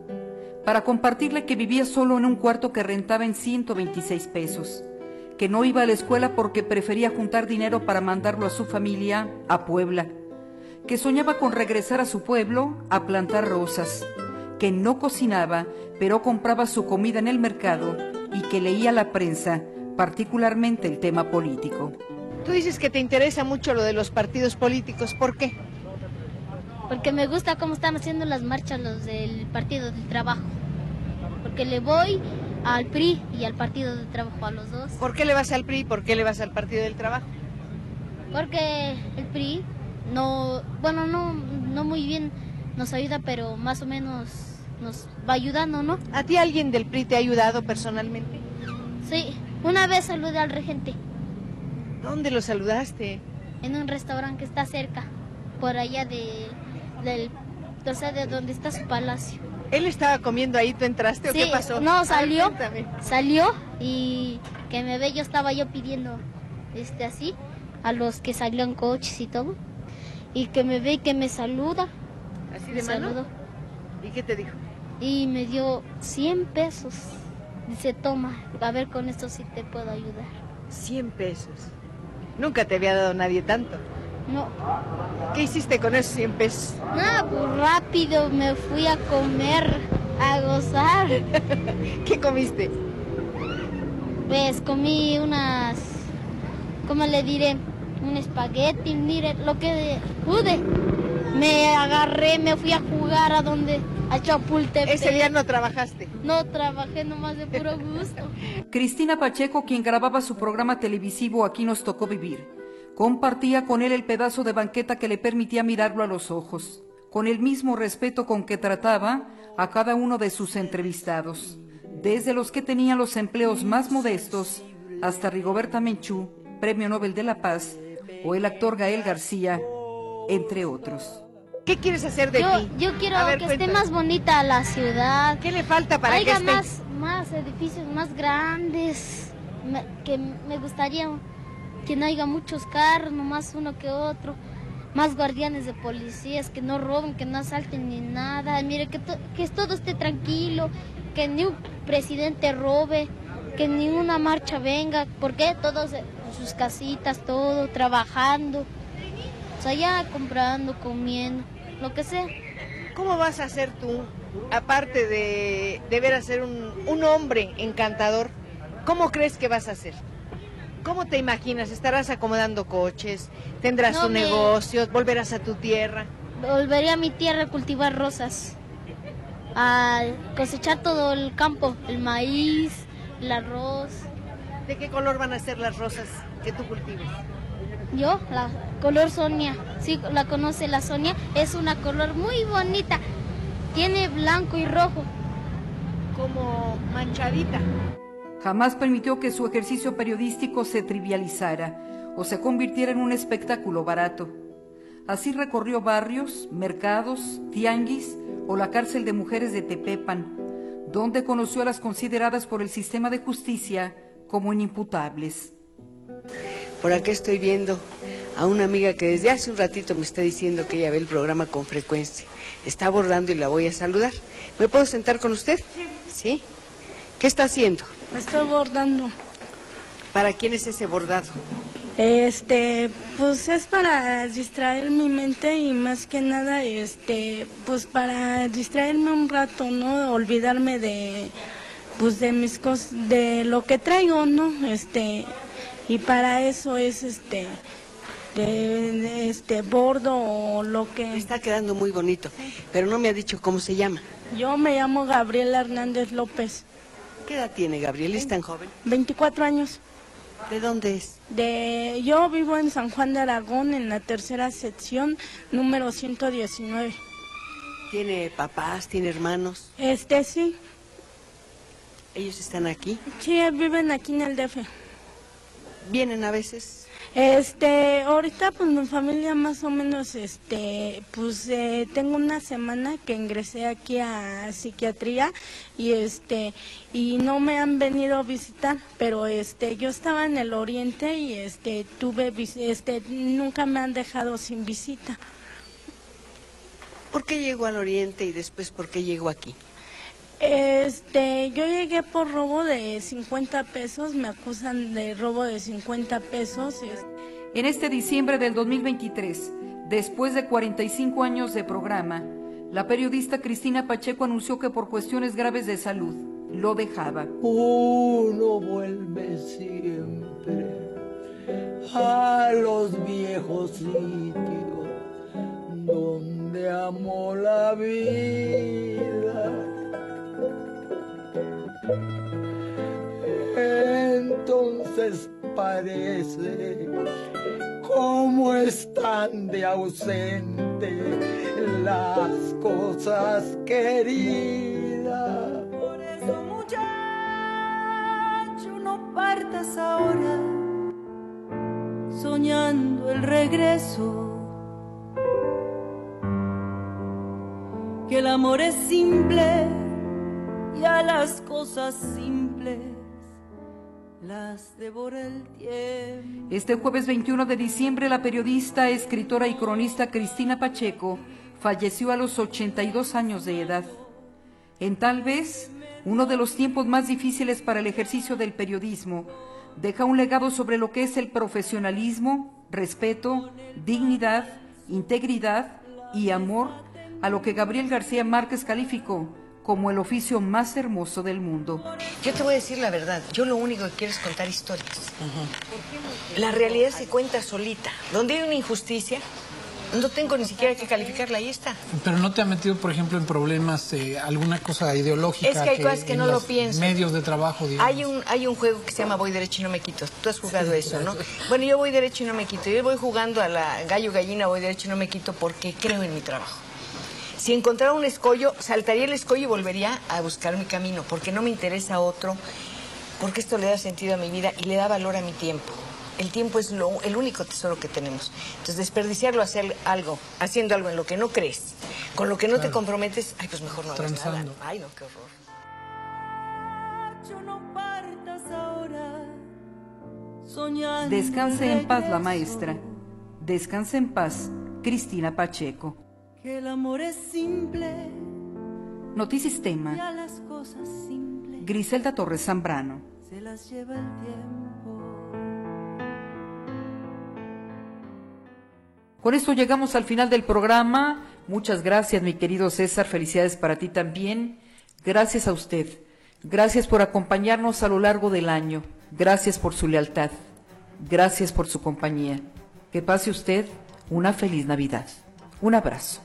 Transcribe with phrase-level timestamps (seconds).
[0.65, 4.83] para compartirle que vivía solo en un cuarto que rentaba en 126 pesos,
[5.37, 9.29] que no iba a la escuela porque prefería juntar dinero para mandarlo a su familia
[9.47, 10.07] a Puebla,
[10.87, 14.05] que soñaba con regresar a su pueblo a plantar rosas
[14.59, 15.65] que no cocinaba,
[15.99, 17.97] pero compraba su comida en el mercado
[18.33, 19.63] y que leía la prensa,
[19.97, 21.93] particularmente el tema político.
[22.45, 25.53] Tú dices que te interesa mucho lo de los partidos políticos, ¿por qué?
[26.89, 30.41] Porque me gusta cómo están haciendo las marchas los del Partido del Trabajo.
[31.43, 32.19] Porque le voy
[32.65, 34.91] al PRI y al Partido del Trabajo, a los dos.
[34.93, 37.27] ¿Por qué le vas al PRI y por qué le vas al Partido del Trabajo?
[38.33, 39.63] Porque el PRI
[40.13, 42.31] no, bueno, no, no muy bien
[42.75, 45.99] nos ayuda, pero más o menos nos va ayudando, ¿no?
[46.11, 48.39] ¿A ti alguien del PRI te ha ayudado personalmente?
[49.07, 50.93] Sí, una vez saludé al regente.
[52.01, 53.19] ¿Dónde lo saludaste?
[53.61, 55.03] En un restaurante que está cerca,
[55.59, 56.47] por allá de,
[57.03, 57.29] del,
[57.85, 59.39] o sea, de donde está su palacio.
[59.71, 61.79] ¿Él estaba comiendo ahí, tú entraste o qué pasó?
[61.79, 62.51] No, salió,
[63.01, 64.39] salió y
[64.69, 66.17] que me ve, yo estaba yo pidiendo,
[66.73, 67.35] este, así,
[67.83, 69.55] a los que salían coches y todo,
[70.33, 71.87] y que me ve y que me saluda.
[72.55, 73.25] ¿Así de mano?
[74.03, 74.51] ¿Y qué te dijo?
[74.99, 76.93] y me dio 100 pesos.
[77.67, 80.25] Dice, toma, a ver con esto si te puedo ayudar.
[80.69, 81.53] 100 pesos.
[82.37, 83.77] Nunca te había dado nadie tanto.
[84.33, 84.47] No.
[85.33, 86.75] ¿Qué hiciste con esos 100 pesos?
[86.95, 89.77] Nada, pues rápido me fui a comer,
[90.19, 91.07] a gozar.
[92.05, 92.69] ¿Qué comiste?
[94.27, 95.77] Pues comí unas,
[96.87, 97.57] ¿cómo le diré?
[98.03, 100.57] Un espagueti, mire, lo que pude.
[101.35, 104.93] Me agarré, me fui a jugar a donde a Chapultepec.
[104.93, 106.07] Ese día no trabajaste.
[106.23, 108.23] No trabajé nomás de puro gusto.
[108.69, 112.45] Cristina Pacheco, quien grababa su programa televisivo Aquí nos tocó vivir,
[112.99, 117.27] Compartía con él el pedazo de banqueta que le permitía mirarlo a los ojos, con
[117.27, 121.57] el mismo respeto con que trataba a cada uno de sus entrevistados,
[122.03, 124.61] desde los que tenían los empleos más modestos
[125.01, 126.27] hasta Rigoberta Menchú,
[126.59, 127.77] Premio Nobel de la Paz,
[128.25, 129.61] o el actor Gael García,
[130.27, 131.23] entre otros.
[131.65, 132.69] ¿Qué quieres hacer de yo, ti?
[132.79, 135.39] Yo quiero que esté más bonita la ciudad.
[135.39, 136.43] ¿Qué le falta para que esté?
[136.43, 139.31] más, más edificios más grandes.
[139.65, 141.09] Me- que me gustaría
[141.89, 144.35] que no haya muchos carros, nomás uno que otro.
[144.93, 148.61] Más guardianes de policías, que no roben, que no asalten ni nada.
[148.61, 148.99] Mire, que,
[149.35, 150.69] que todo esté tranquilo,
[151.15, 151.55] que ni un
[151.87, 153.07] presidente robe,
[153.57, 155.07] que ni una marcha venga.
[155.19, 156.05] porque Todos en
[156.37, 158.65] sus casitas, todo, trabajando.
[159.57, 161.43] O sea, ya comprando, comiendo,
[161.81, 162.27] lo que sea.
[162.95, 164.03] ¿Cómo vas a hacer tú,
[164.51, 168.29] aparte de deber ser un, un hombre encantador,
[168.85, 169.95] cómo crees que vas a hacer?
[170.89, 171.69] ¿Cómo te imaginas?
[171.69, 173.29] ¿Estarás acomodando coches?
[173.61, 174.87] ¿Tendrás No, un me- negocio?
[174.87, 176.05] ¿Volverás a tu tierra?
[176.41, 178.55] Volvería a mi tierra a cultivar rosas,
[179.55, 180.01] a
[180.35, 182.73] cosechar todo el campo, el maíz,
[183.21, 183.91] el arroz.
[184.65, 186.07] ¿De qué color van a ser las rosas
[186.43, 187.07] que tú cultives?
[187.95, 188.49] Yo, la
[188.81, 192.97] color Sonia, sí, la conoce la Sonia, es una color muy bonita,
[193.75, 195.03] tiene blanco y rojo.
[196.15, 197.59] Como manchadita.
[198.41, 204.29] Jamás permitió que su ejercicio periodístico se trivializara o se convirtiera en un espectáculo barato.
[205.07, 208.15] Así recorrió barrios, mercados, tianguis
[208.47, 210.37] o la cárcel de mujeres de Tepepan,
[210.91, 213.95] donde conoció a las consideradas por el sistema de justicia
[214.27, 215.53] como inimputables.
[216.81, 217.77] Por acá estoy viendo
[218.37, 221.07] a una amiga que desde hace un ratito me está diciendo que ella ve el
[221.07, 222.25] programa con frecuencia.
[222.65, 224.13] Está abordando y la voy a saludar.
[224.59, 225.59] ¿Me puedo sentar con usted?
[226.11, 226.41] Sí.
[227.19, 227.83] ¿Qué está haciendo?
[228.17, 229.09] Estoy bordando.
[230.13, 231.27] ¿Para quién es ese bordado?
[231.97, 239.11] Este, pues es para distraer mi mente y más que nada, este, pues para distraerme
[239.11, 240.13] un rato, ¿no?
[240.13, 241.29] Olvidarme de,
[241.97, 244.65] pues de mis cosas, de lo que traigo, ¿no?
[244.65, 245.25] Este,
[245.89, 247.47] y para eso es, este,
[248.35, 251.17] de, de este bordo o lo que.
[251.17, 252.29] Está quedando muy bonito,
[252.71, 254.01] pero no me ha dicho cómo se llama.
[254.37, 256.63] Yo me llamo Gabriela Hernández López.
[257.29, 258.15] ¿Qué edad tiene Gabriel?
[258.15, 258.67] ¿Es tan joven?
[258.85, 259.79] 24 años.
[260.49, 261.19] ¿De dónde es?
[261.29, 265.15] De, yo vivo en San Juan de Aragón, en la tercera sección,
[265.51, 266.91] número 119.
[267.91, 268.87] ¿Tiene papás?
[268.87, 269.69] ¿Tiene hermanos?
[269.77, 270.55] Este sí,
[272.15, 272.97] ¿Ellos están aquí?
[273.19, 274.57] sí, viven aquí en el DF.
[275.91, 276.78] ¿Vienen a veces?
[277.15, 283.13] Este, ahorita pues mi familia más o menos, este, pues eh, tengo una semana que
[283.13, 285.33] ingresé aquí a psiquiatría
[285.75, 286.53] y este,
[286.93, 291.33] y no me han venido a visitar, pero este, yo estaba en el oriente y
[291.33, 295.17] este, tuve, este, nunca me han dejado sin visita.
[297.11, 299.55] ¿Por qué llegó al oriente y después por qué llegó aquí?
[300.39, 306.75] Este, yo llegué por robo de 50 pesos, me acusan de robo de 50 pesos.
[306.83, 307.05] es-
[307.53, 309.51] En este diciembre del 2023,
[309.89, 312.23] después de 45 años de programa,
[312.71, 316.15] la periodista Cristina Pacheco anunció que por cuestiones graves de salud
[316.53, 317.25] lo dejaba.
[317.41, 320.65] Uno vuelve siempre
[321.93, 324.87] a los viejos sitios
[325.85, 329.65] donde amó la vida.
[333.55, 336.87] Entonces parece
[337.87, 341.19] como están de ausente
[341.83, 345.63] las cosas queridas.
[345.71, 346.79] Por eso, muchacho,
[348.83, 350.39] no partas ahora
[352.21, 354.25] soñando el regreso.
[358.07, 359.88] Que el amor es simple
[360.79, 362.79] y a las cosas simples
[364.21, 366.47] las devora el tiempo.
[366.51, 371.19] Este jueves 21 de diciembre, la periodista, escritora y cronista Cristina Pacheco
[371.59, 373.85] falleció a los 82 años de edad.
[374.79, 375.69] En tal vez
[376.05, 379.25] uno de los tiempos más difíciles para el ejercicio del periodismo,
[379.75, 383.51] deja un legado sobre lo que es el profesionalismo, respeto,
[383.85, 384.47] dignidad,
[384.87, 385.81] integridad
[386.13, 386.69] y amor
[387.21, 389.27] a lo que Gabriel García Márquez calificó
[389.69, 391.79] como el oficio más hermoso del mundo.
[392.23, 393.21] Yo te voy a decir la verdad.
[393.33, 394.89] Yo lo único que quiero es contar historias.
[396.37, 397.91] La realidad se cuenta solita.
[398.11, 399.19] Donde hay una injusticia,
[399.93, 401.75] no tengo ni siquiera que calificarla, ahí está.
[402.03, 405.51] Pero no te ha metido, por ejemplo, en problemas, eh, alguna cosa ideológica.
[405.51, 406.79] Es que hay cosas que no lo pienso.
[406.79, 407.93] Medios de trabajo, digamos.
[407.93, 410.07] Hay un, hay un juego que se llama Voy derecho y no me quito.
[410.23, 411.15] Tú has jugado eso, ¿no?
[411.47, 412.71] Bueno, yo voy derecho y no me quito.
[412.71, 416.01] Yo voy jugando a la gallo gallina, voy derecho y no me quito porque creo
[416.01, 416.68] en mi trabajo.
[417.39, 421.41] Si encontrara un escollo, saltaría el escollo y volvería a buscar mi camino, porque no
[421.41, 422.35] me interesa otro,
[423.21, 425.73] porque esto le da sentido a mi vida y le da valor a mi tiempo
[426.19, 428.31] el tiempo es lo, el único tesoro que tenemos.
[428.51, 431.73] Entonces, desperdiciarlo hacer algo, haciendo algo en lo que no crees,
[432.13, 434.45] con lo que no te comprometes, ay, pues mejor no hagas nada.
[434.61, 435.29] Ay, no, qué horror.
[441.09, 442.77] Descanse en paz la maestra.
[443.39, 444.49] Descanse en paz,
[444.83, 446.08] Cristina Pacheco.
[446.41, 448.09] Que el amor es simple.
[449.13, 449.93] Notisistema.
[451.65, 453.01] Griselda Torres Zambrano.
[453.29, 454.69] Se las lleva el tiempo.
[459.21, 461.25] Con esto llegamos al final del programa.
[461.49, 463.05] Muchas gracias, mi querido César.
[463.05, 464.59] Felicidades para ti también.
[465.03, 465.87] Gracias a usted.
[466.41, 468.81] Gracias por acompañarnos a lo largo del año.
[469.11, 470.31] Gracias por su lealtad.
[471.09, 472.39] Gracias por su compañía.
[472.93, 473.65] Que pase usted
[474.09, 475.05] una feliz Navidad.
[475.61, 476.21] Un abrazo.